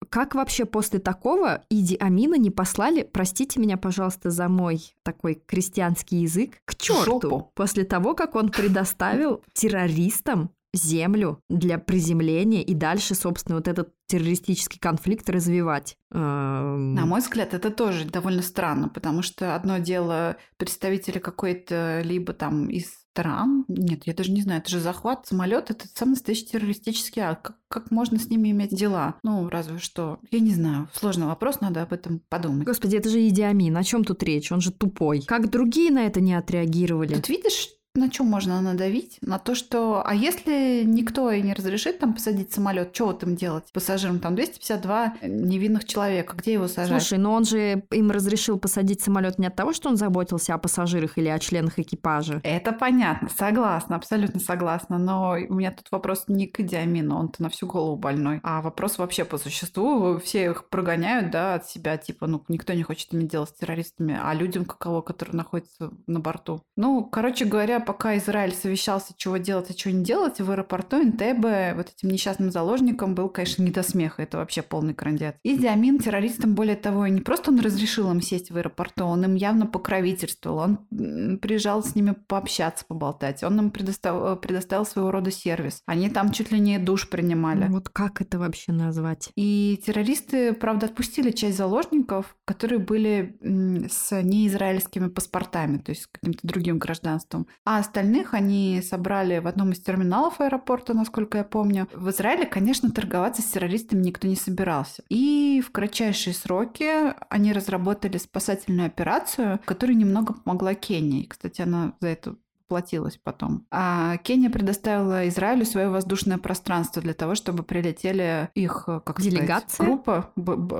[0.10, 6.22] Как вообще после такого Иди Амина не послали, простите меня, пожалуйста, за мой такой крестьянский
[6.22, 7.52] язык, к черту, жопу.
[7.56, 14.80] после того, как он предоставил террористам землю для приземления и дальше, собственно, вот этот террористический
[14.80, 15.98] конфликт развивать.
[16.12, 22.34] Эм, На мой взгляд, это тоже довольно странно, потому что одно дело представители какой-то либо
[22.34, 26.46] там из стран, нет, я даже не знаю, это же захват самолета, это самый настоящий
[26.46, 27.42] террористический акт.
[27.42, 29.16] Как, как можно с ними иметь дела?
[29.24, 30.20] Ну, разве что.
[30.30, 32.68] Я не знаю, сложный вопрос, надо об этом подумать.
[32.68, 34.52] Господи, это же Иди Амин, о чем тут речь?
[34.52, 35.24] Он же тупой.
[35.24, 37.16] Как другие на это не отреагировали?
[37.16, 39.18] Тут видишь, на чем можно надавить?
[39.22, 40.04] На то, что...
[40.06, 43.66] А если никто и не разрешит там посадить самолет, что вот им делать?
[43.74, 46.36] Пассажирам там 252 невинных человека.
[46.38, 47.02] Где его сажать?
[47.02, 50.58] Слушай, но он же им разрешил посадить самолет не от того, что он заботился о
[50.58, 52.40] пассажирах или о членах экипажа.
[52.44, 54.98] Это понятно, согласна, абсолютно согласна.
[54.98, 58.40] Но у меня тут вопрос не к Идиамину, он-то на всю голову больной.
[58.44, 60.20] А вопрос вообще по существу.
[60.20, 61.98] Все их прогоняют, да, от себя.
[61.98, 64.20] Типа, ну, никто не хочет иметь дело с террористами.
[64.22, 66.62] А людям каково, которые находятся на борту?
[66.76, 71.74] Ну, короче говоря, пока Израиль совещался, чего делать, а чего не делать, в аэропорту Интебе
[71.74, 74.22] вот этим несчастным заложникам был, конечно, не до смеха.
[74.22, 75.38] Это вообще полный крандят.
[75.44, 79.36] И Диамин террористам, более того, не просто он разрешил им сесть в аэропорту, он им
[79.36, 80.58] явно покровительствовал.
[80.58, 83.42] Он приезжал с ними пообщаться, поболтать.
[83.44, 85.82] Он им предоставил, предоставил своего рода сервис.
[85.86, 87.68] Они там чуть ли не душ принимали.
[87.70, 89.30] Вот как это вообще назвать?
[89.36, 93.38] И террористы, правда, отпустили часть заложников, которые были
[93.90, 97.48] с неизраильскими паспортами, то есть с каким-то другим гражданством.
[97.70, 101.90] А остальных они собрали в одном из терминалов аэропорта, насколько я помню.
[101.94, 105.04] В Израиле, конечно, торговаться с террористами никто не собирался.
[105.10, 106.90] И в кратчайшие сроки
[107.30, 111.26] они разработали спасательную операцию, которая немного помогла Кении.
[111.26, 112.36] Кстати, она за это
[112.70, 113.66] платилась потом.
[113.70, 119.68] А Кения предоставила Израилю свое воздушное пространство для того, чтобы прилетели их, как Делегация?
[119.68, 120.32] сказать, группа,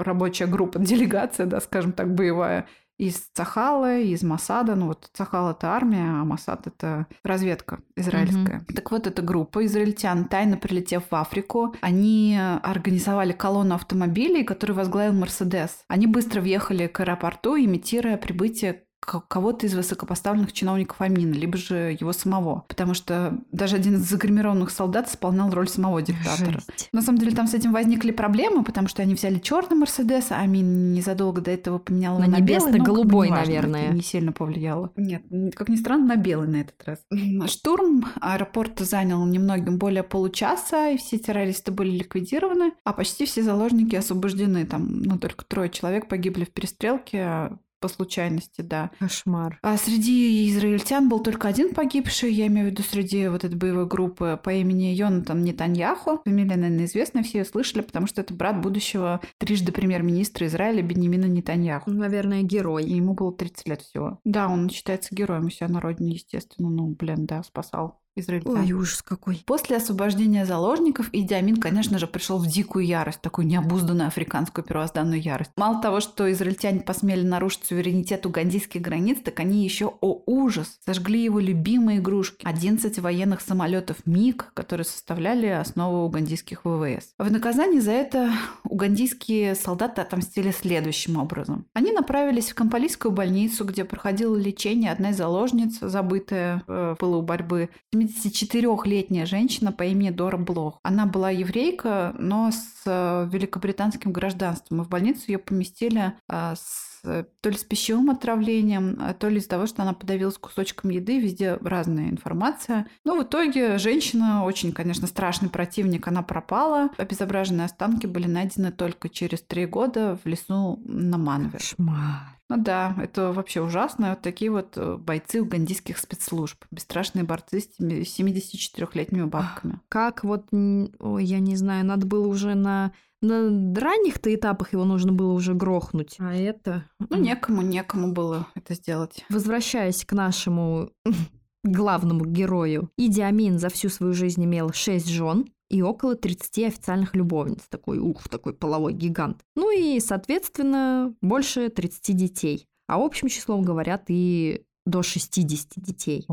[0.04, 2.66] рабочая группа, делегация, да, скажем так, боевая,
[2.98, 4.76] из Цахала, из Масада.
[4.76, 8.60] Ну вот Цахал это армия, а Масад это разведка израильская.
[8.60, 8.74] Mm-hmm.
[8.74, 15.14] Так вот, эта группа израильтян, тайно прилетев в Африку, они организовали колонну автомобилей, который возглавил
[15.14, 15.84] Мерседес.
[15.88, 22.14] Они быстро въехали к аэропорту, имитируя прибытие кого-то из высокопоставленных чиновников Амина, либо же его
[22.14, 22.66] самого.
[22.68, 26.60] Потому что даже один из загримированных солдат исполнял роль самого диктатора.
[26.68, 26.90] Жесть.
[26.92, 30.40] На самом деле там с этим возникли проблемы, потому что они взяли черный Мерседес, а
[30.40, 32.78] Амин незадолго до этого поменял на, на белый.
[32.78, 33.86] но голубой, неважно, наверное.
[33.86, 34.92] Это не сильно повлияло.
[34.96, 35.24] Нет,
[35.56, 37.00] как ни странно, на белый на этот раз.
[37.50, 43.96] Штурм аэропорта занял немногим более получаса, и все террористы были ликвидированы, а почти все заложники
[43.96, 44.66] освобождены.
[44.66, 48.92] Там, ну, только трое человек погибли в перестрелке, по случайности, да.
[49.00, 49.60] Кошмар.
[49.62, 53.88] А среди израильтян был только один погибший, я имею в виду среди вот этой боевой
[53.88, 56.22] группы по имени Йонатан Нетаньяху.
[56.26, 61.26] Фамилия, наверное, известная, все ее слышали, потому что это брат будущего трижды премьер-министра Израиля Бенемина
[61.26, 61.92] Нетаньяху.
[61.92, 62.86] Наверное, герой.
[62.86, 64.20] И ему было 30 лет всего.
[64.24, 66.70] Да, он считается героем у себя на родине, естественно.
[66.70, 68.58] Ну, блин, да, спасал израильтян.
[68.58, 69.44] Ой, ужас какой.
[69.46, 75.22] После освобождения заложников Иди Амин, конечно же, пришел в дикую ярость, такую необузданную африканскую первозданную
[75.22, 75.52] ярость.
[75.58, 81.24] Мало того, что израильтяне посмели нарушить суверенитет угандийских границ, так они еще, о ужас, сожгли
[81.24, 82.46] его любимые игрушки.
[82.46, 87.14] 11 военных самолетов МиГ, которые составляли основу угандийских ВВС.
[87.18, 88.32] В наказание за это
[88.64, 91.66] угандийские солдаты отомстили следующим образом.
[91.74, 97.22] Они направились в Кампалийскую больницу, где проходило лечение одна из заложниц, забытая э, в пылу
[97.22, 97.70] борьбы.
[98.08, 100.80] 74-летняя женщина по имени Дора Блох.
[100.84, 104.82] Она была еврейка, но с э, великобританским гражданством.
[104.82, 109.38] И в больницу ее поместили э, с то ли с пищевым отравлением, а то ли
[109.38, 112.88] из-за того, что она подавилась кусочком еды, везде разная информация.
[113.06, 116.90] Но в итоге женщина, очень, конечно, страшный противник, она пропала.
[116.98, 121.60] Обезображенные останки были найдены только через три года в лесу на Манве.
[121.60, 122.37] Кошмар.
[122.50, 124.12] Ну да, это вообще ужасно.
[124.12, 126.64] Вот такие вот э, бойцы угандийских спецслужб.
[126.72, 129.82] Бесстрашные борцы с 74-летними бабками.
[129.90, 135.12] Как вот, ой, я не знаю, надо было уже на на ранних-то этапах его нужно
[135.12, 136.18] было уже грохнуть.
[136.20, 136.86] А это...
[137.00, 139.26] Ну, некому, некому было это сделать.
[139.30, 140.92] Возвращаясь к нашему
[141.64, 142.92] главному герою.
[142.96, 147.64] Иди Амин за всю свою жизнь имел шесть жен и около 30 официальных любовниц.
[147.70, 149.42] Такой, ух, такой половой гигант.
[149.56, 152.68] Ну и, соответственно, больше 30 детей.
[152.88, 156.26] А общим числом говорят и до 60 детей.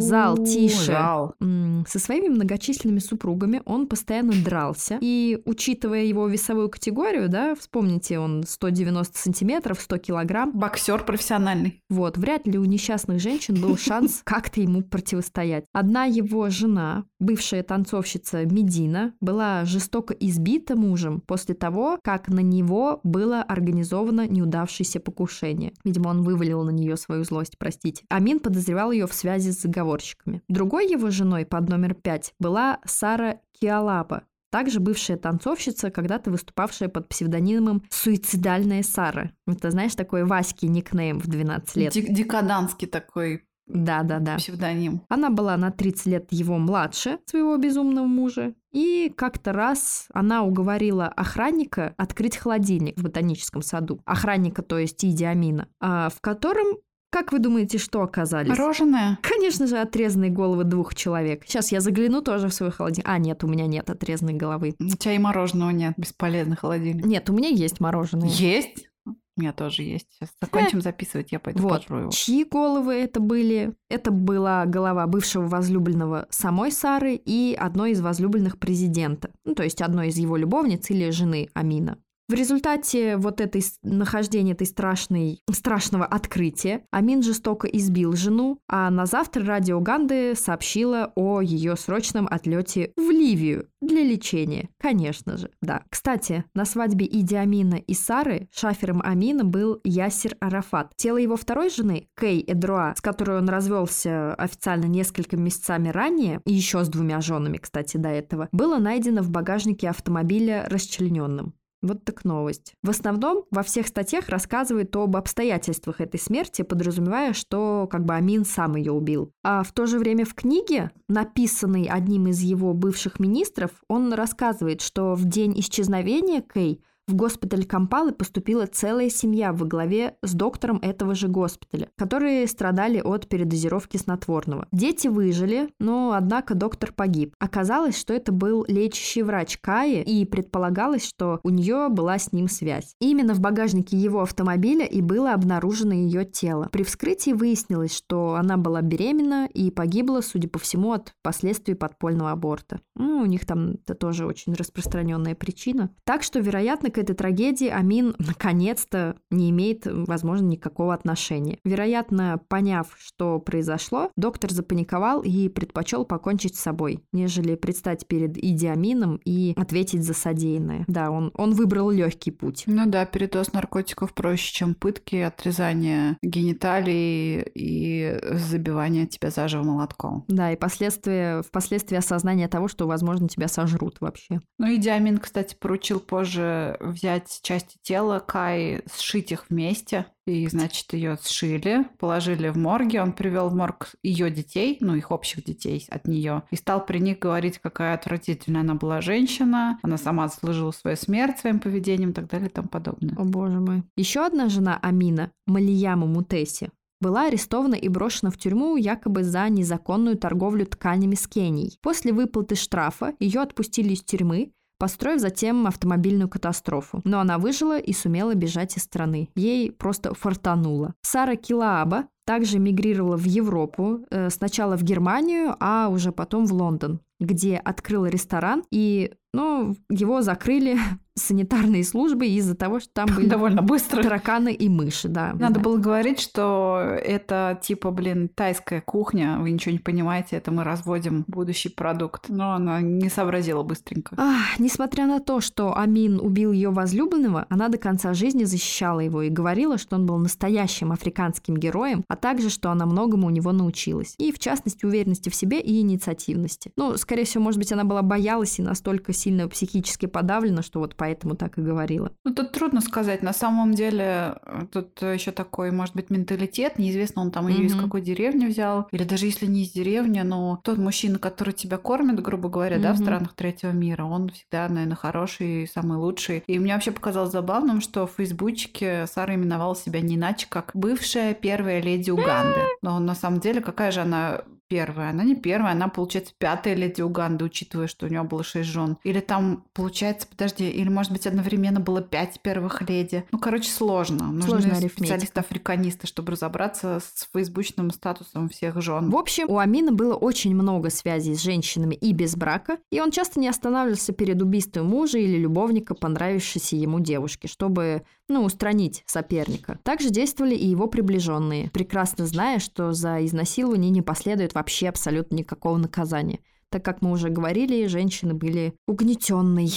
[0.00, 0.96] Зал тише.
[1.88, 4.98] Со своими многочисленными супругами он постоянно дрался.
[5.00, 10.52] И учитывая его весовую категорию, да, вспомните, он 190 сантиметров, 100 килограмм.
[10.52, 11.82] Боксер профессиональный.
[11.88, 15.64] Вот, вряд ли у несчастных женщин был шанс как-то ему противостоять.
[15.72, 23.00] Одна его жена, бывшая танцовщица Медина, была жестоко избита мужем после того, как на него
[23.02, 25.72] было организовано неудавшееся покушение.
[25.84, 28.04] Видимо, он вывалил на нее свою злость, простите.
[28.08, 30.42] Амин подозревал ее в связи с заговорщиками.
[30.48, 37.08] Другой его женой под номер пять была Сара Киалаба, также бывшая танцовщица, когда-то выступавшая под
[37.08, 39.30] псевдонимом «Суицидальная Сара».
[39.46, 41.92] Это, знаешь, такой Васький никнейм в 12 лет.
[41.92, 44.36] Дек- декаданский такой Да-да-да.
[44.38, 45.02] псевдоним.
[45.08, 48.54] Она была на 30 лет его младше своего безумного мужа.
[48.72, 54.00] И как-то раз она уговорила охранника открыть холодильник в ботаническом саду.
[54.04, 56.78] Охранника, то есть Иди Амина, а, в котором
[57.10, 58.48] Как вы думаете, что оказались?
[58.48, 59.18] Мороженое?
[59.22, 61.42] Конечно же, отрезанные головы двух человек.
[61.44, 63.08] Сейчас я загляну тоже в свой холодильник.
[63.08, 64.74] А, нет, у меня нет отрезанной головы.
[64.78, 67.04] У тебя и мороженого нет, бесполезный холодильник.
[67.04, 68.28] Нет, у меня есть мороженое.
[68.28, 68.86] Есть?
[69.06, 70.06] У меня тоже есть.
[70.12, 71.82] Сейчас закончим записывать, я пойду Вот.
[71.82, 72.10] пожру его.
[72.10, 73.72] Чьи головы это были?
[73.88, 79.30] Это была голова бывшего возлюбленного самой Сары и одной из возлюбленных президента.
[79.44, 81.98] Ну, то есть одной из его любовниц или жены Амина.
[82.30, 89.06] В результате вот этой нахождения этой страшной, страшного открытия Амин жестоко избил жену, а на
[89.06, 94.68] завтра радио Уганды сообщила о ее срочном отлете в Ливию для лечения.
[94.78, 95.82] Конечно же, да.
[95.90, 100.92] Кстати, на свадьбе Иди Амина и Сары шафером Амина был Ясир Арафат.
[100.94, 106.52] Тело его второй жены, Кей Эдруа, с которой он развелся официально несколькими месяцами ранее, и
[106.52, 111.54] еще с двумя женами, кстати, до этого, было найдено в багажнике автомобиля расчлененным.
[111.82, 112.74] Вот так новость.
[112.82, 118.44] В основном во всех статьях рассказывает об обстоятельствах этой смерти, подразумевая, что как бы Амин
[118.44, 119.32] сам ее убил.
[119.42, 124.82] А в то же время в книге, написанной одним из его бывших министров, он рассказывает,
[124.82, 130.78] что в день исчезновения Кей в госпиталь Кампалы поступила целая семья во главе с доктором
[130.80, 134.68] этого же госпиталя, которые страдали от передозировки снотворного.
[134.70, 137.34] Дети выжили, но, однако, доктор погиб.
[137.40, 142.48] Оказалось, что это был лечащий врач Каи, и предполагалось, что у нее была с ним
[142.48, 142.94] связь.
[143.00, 146.68] Именно в багажнике его автомобиля и было обнаружено ее тело.
[146.70, 152.30] При вскрытии выяснилось, что она была беременна и погибла, судя по всему, от последствий подпольного
[152.30, 152.80] аборта.
[152.94, 155.90] Ну, у них там это тоже очень распространенная причина.
[156.04, 161.58] Так что, вероятно, к этой трагедии Амин наконец-то не имеет, возможно, никакого отношения.
[161.64, 168.66] Вероятно, поняв, что произошло, доктор запаниковал и предпочел покончить с собой, нежели предстать перед Иди
[168.66, 170.84] Амином и ответить за содеянное.
[170.86, 172.64] Да, он, он выбрал легкий путь.
[172.66, 180.24] Ну да, передоз наркотиков проще, чем пытки, отрезание гениталий и забивание тебя заживо молотком.
[180.28, 184.40] Да, и последствия, впоследствии осознание того, что, возможно, тебя сожрут вообще.
[184.58, 190.06] Ну и Диамин, кстати, поручил позже взять части тела Кай, сшить их вместе.
[190.26, 193.02] И, значит, ее сшили, положили в морге.
[193.02, 196.98] Он привел в морг ее детей, ну, их общих детей от нее, и стал при
[196.98, 199.78] них говорить, какая отвратительная она была женщина.
[199.82, 203.16] Она сама заслужила свою смерть своим поведением и так далее и тому подобное.
[203.16, 203.82] О боже мой.
[203.96, 206.70] Еще одна жена Амина, Малияма Мутеси,
[207.00, 211.78] была арестована и брошена в тюрьму якобы за незаконную торговлю тканями с Кенией.
[211.80, 217.02] После выплаты штрафа ее отпустили из тюрьмы, построив затем автомобильную катастрофу.
[217.04, 219.28] Но она выжила и сумела бежать из страны.
[219.36, 220.94] Ей просто фартануло.
[221.02, 227.00] Сара Килааба также мигрировала в Европу, э, сначала в Германию, а уже потом в Лондон,
[227.20, 230.78] где открыла ресторан, и ну, его закрыли
[231.20, 234.02] санитарные службы из-за того, что там были Довольно быстро.
[234.02, 235.32] тараканы и мыши, да.
[235.34, 235.60] Надо Да.
[235.60, 241.24] было говорить, что это типа, блин, тайская кухня, вы ничего не понимаете, это мы разводим
[241.28, 242.28] будущий продукт.
[242.28, 244.14] Но она не сообразила быстренько.
[244.18, 249.22] Ах, несмотря на то, что Амин убил ее возлюбленного, она до конца жизни защищала его
[249.22, 253.52] и говорила, что он был настоящим африканским героем, а также, что она многому у него
[253.52, 254.14] научилась.
[254.18, 256.72] И, в частности, уверенности в себе и инициативности.
[256.76, 260.96] Ну, скорее всего, может быть, она была боялась и настолько сильно психически подавлена, что вот
[261.10, 262.12] поэтому так и говорила.
[262.24, 263.22] Ну, тут трудно сказать.
[263.22, 266.78] На самом деле, э, тут еще такой, может быть, менталитет.
[266.78, 267.84] Неизвестно, он там ее из Мгм.
[267.84, 268.86] какой деревни взял.
[268.92, 272.92] Или даже если не из деревни, но тот мужчина, который тебя кормит, грубо говоря, да,
[272.92, 276.44] в странах третьего мира, он всегда, наверное, хороший, самый лучший.
[276.46, 281.34] И мне вообще показалось забавным, что в фейсбучке Сара именовала себя не иначе, как бывшая
[281.34, 282.60] первая леди Уганды.
[282.82, 285.10] Но на самом деле, какая же она первая.
[285.10, 288.96] Она не первая, она, получается, пятая леди Уганды, учитывая, что у нее было шесть жен.
[289.02, 293.24] Или там, получается, подожди, или, может быть, одновременно было пять первых леди.
[293.32, 294.30] Ну, короче, сложно.
[294.30, 299.10] Нужны специалисты-африканисты, чтобы разобраться с фейсбучным статусом всех жен.
[299.10, 303.10] В общем, у Амина было очень много связей с женщинами и без брака, и он
[303.10, 309.78] часто не останавливался перед убийством мужа или любовника, понравившейся ему девушки, чтобы, ну, устранить соперника.
[309.82, 315.76] Также действовали и его приближенные, прекрасно зная, что за изнасилование не последует вообще абсолютно никакого
[315.76, 316.40] наказания.
[316.70, 319.72] Так как мы уже говорили, женщины были угнетенной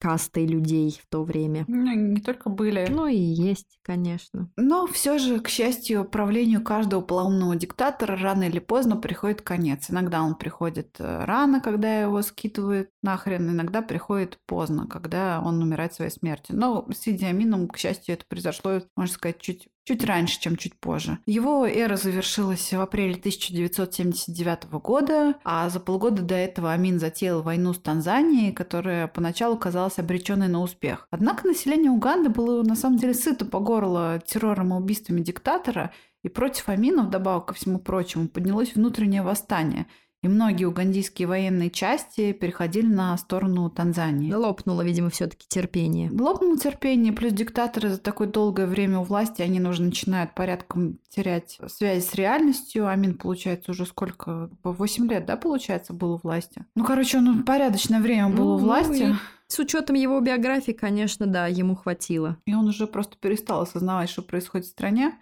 [0.00, 1.64] кастой людей в то время.
[1.68, 2.86] Ну, не только были.
[2.90, 4.50] Ну и есть, конечно.
[4.56, 9.90] Но все же, к счастью, правлению каждого полоумного диктатора рано или поздно приходит конец.
[9.90, 15.92] Иногда он приходит э, рано, когда его скидывают нахрен, иногда приходит поздно, когда он умирает
[15.92, 16.56] своей смертью.
[16.56, 20.78] Но с Иди Амином, к счастью, это произошло, можно сказать, чуть чуть раньше, чем чуть
[20.78, 21.18] позже.
[21.26, 27.72] Его эра завершилась в апреле 1979 года, а за полгода до этого Амин затеял войну
[27.72, 31.06] с Танзанией, которая поначалу казалась обреченной на успех.
[31.10, 36.28] Однако население Уганды было на самом деле сыто по горло террором и убийствами диктатора, И
[36.28, 39.86] против Амина, вдобавок ко всему прочему, поднялось внутреннее восстание–
[40.22, 44.32] и многие угандийские военные части переходили на сторону Танзании.
[44.32, 46.10] Лопнуло, видимо, все-таки терпение.
[46.10, 51.58] Лопнуло терпение, плюс диктаторы за такое долгое время у власти, они уже начинают порядком терять
[51.68, 52.86] связь с реальностью.
[52.86, 54.50] Амин, получается, уже сколько?
[54.62, 56.66] По 8 лет, да, получается, был у власти?
[56.74, 59.14] Ну, короче, он порядочное время был ну, у власти.
[59.46, 62.36] С учетом его биографии, конечно, да, ему хватило.
[62.44, 65.18] И он уже просто перестал осознавать, что происходит в стране.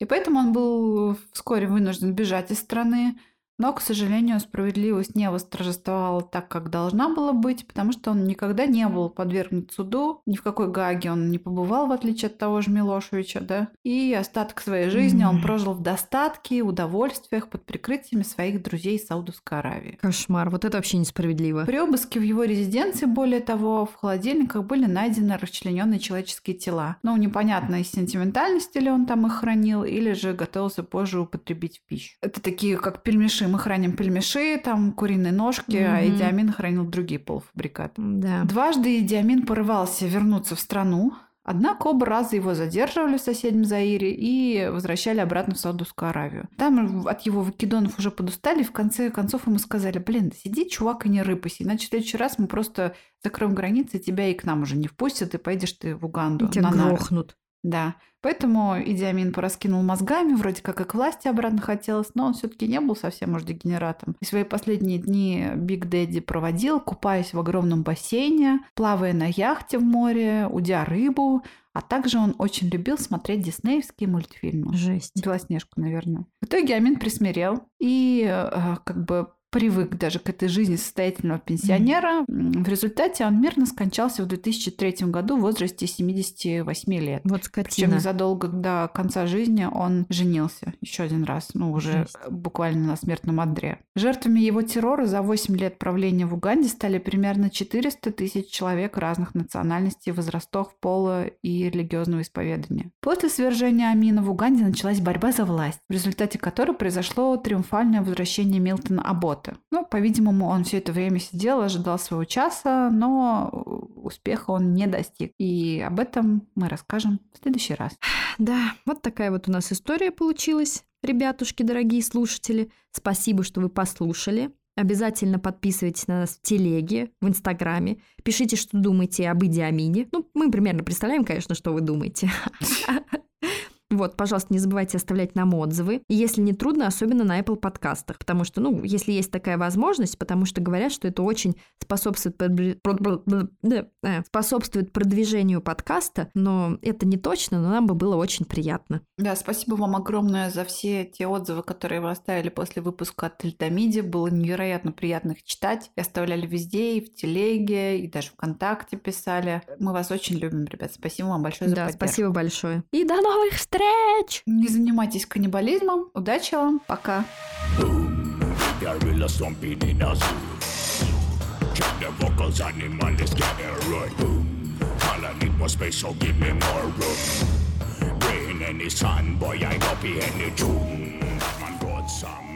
[0.00, 3.18] И поэтому он был вскоре вынужден бежать из страны,
[3.60, 8.64] но, к сожалению, справедливость не восторжествовала так, как должна была быть, потому что он никогда
[8.64, 12.62] не был подвергнут суду, ни в какой Гаге он не побывал, в отличие от того
[12.62, 13.68] же Милошевича, да.
[13.84, 19.58] И остаток своей жизни он прожил в достатке, удовольствиях под прикрытиями своих друзей из Саудовской
[19.58, 19.98] Аравии.
[20.00, 21.66] Кошмар, вот это вообще несправедливо.
[21.66, 26.96] При обыске в его резиденции, более того, в холодильниках были найдены расчлененные человеческие тела.
[27.02, 31.86] Ну, непонятно, из сентиментальности ли он там их хранил, или же готовился позже употребить в
[31.86, 32.16] пищу.
[32.22, 35.94] Это такие, как пельмеши мы храним пельмеши, там куриные ножки, mm-hmm.
[35.94, 37.94] а Идиамин хранил другие полуфабрикаты.
[37.98, 38.44] Да.
[38.44, 44.68] Дважды Идиамин порывался вернуться в страну, Однако оба раза его задерживали в соседнем Заире и
[44.68, 46.48] возвращали обратно в Саудовскую Аравию.
[46.56, 51.08] Там от его вакидонов уже подустали, в конце концов ему сказали, блин, сиди, чувак, и
[51.08, 52.94] не рыпайся, иначе в следующий раз мы просто
[53.24, 56.46] закроем границы, тебя и к нам уже не впустят, и поедешь ты в Уганду.
[56.46, 57.36] И тебя грохнут.
[57.62, 57.96] Да.
[58.22, 62.80] Поэтому Идиамин пораскинул мозгами, вроде как и к власти обратно хотелось, но он все-таки не
[62.80, 64.14] был совсем уж дегенератом.
[64.20, 69.82] И свои последние дни Биг Дэдди проводил, купаясь в огромном бассейне, плавая на яхте в
[69.82, 71.42] море, удя рыбу,
[71.72, 74.74] а также он очень любил смотреть диснеевские мультфильмы.
[74.74, 75.22] Жесть.
[75.22, 76.26] Белоснежку, наверное.
[76.42, 82.24] В итоге Амин присмирел и э, как бы привык даже к этой жизни состоятельного пенсионера.
[82.26, 87.22] В результате он мирно скончался в 2003 году в возрасте 78 лет.
[87.24, 87.64] Вот скотина.
[87.74, 92.16] Причем незадолго до конца жизни он женился еще один раз, ну уже Жесть.
[92.30, 93.80] буквально на смертном одре.
[93.96, 99.34] Жертвами его террора за 8 лет правления в Уганде стали примерно 400 тысяч человек разных
[99.34, 102.90] национальностей, возрастов, пола и религиозного исповедания.
[103.00, 108.60] После свержения Амина в Уганде началась борьба за власть, в результате которой произошло триумфальное возвращение
[108.60, 109.60] Милтона Аббота работы.
[109.70, 113.50] Ну, по-видимому, он все это время сидел, ожидал своего часа, но
[113.96, 115.32] успеха он не достиг.
[115.38, 117.92] И об этом мы расскажем в следующий раз.
[118.38, 120.84] Да, вот такая вот у нас история получилась.
[121.02, 124.50] Ребятушки, дорогие слушатели, спасибо, что вы послушали.
[124.76, 128.00] Обязательно подписывайтесь на нас в телеге, в инстаграме.
[128.24, 130.08] Пишите, что думаете об Идиамине.
[130.12, 132.30] Ну, мы примерно представляем, конечно, что вы думаете.
[133.90, 136.02] Вот, пожалуйста, не забывайте оставлять нам отзывы.
[136.08, 138.18] Если не трудно, особенно на Apple подкастах.
[138.18, 142.40] Потому что, ну, если есть такая возможность, потому что говорят, что это очень способствует,
[144.02, 149.02] э, способствует продвижению подкаста, но это не точно, но нам бы было очень приятно.
[149.18, 154.00] Да, спасибо вам огромное за все те отзывы, которые вы оставили после выпуска от Тельтамиди.
[154.00, 155.90] Было невероятно приятно их читать.
[155.96, 159.62] И оставляли везде, и в телеге, и даже ВКонтакте писали.
[159.80, 160.92] Мы вас очень любим, ребят.
[160.94, 162.06] Спасибо вам большое за да, поддержку.
[162.06, 162.84] спасибо большое.
[162.92, 163.79] И до новых встреч!
[163.80, 164.42] Встреч!
[164.46, 166.10] Не занимайтесь каннибализмом.
[166.14, 166.80] Удачи вам.
[166.86, 167.24] Пока.
[178.62, 181.18] any sun, boy, I copy any tune.
[181.60, 182.49] Man, God, some.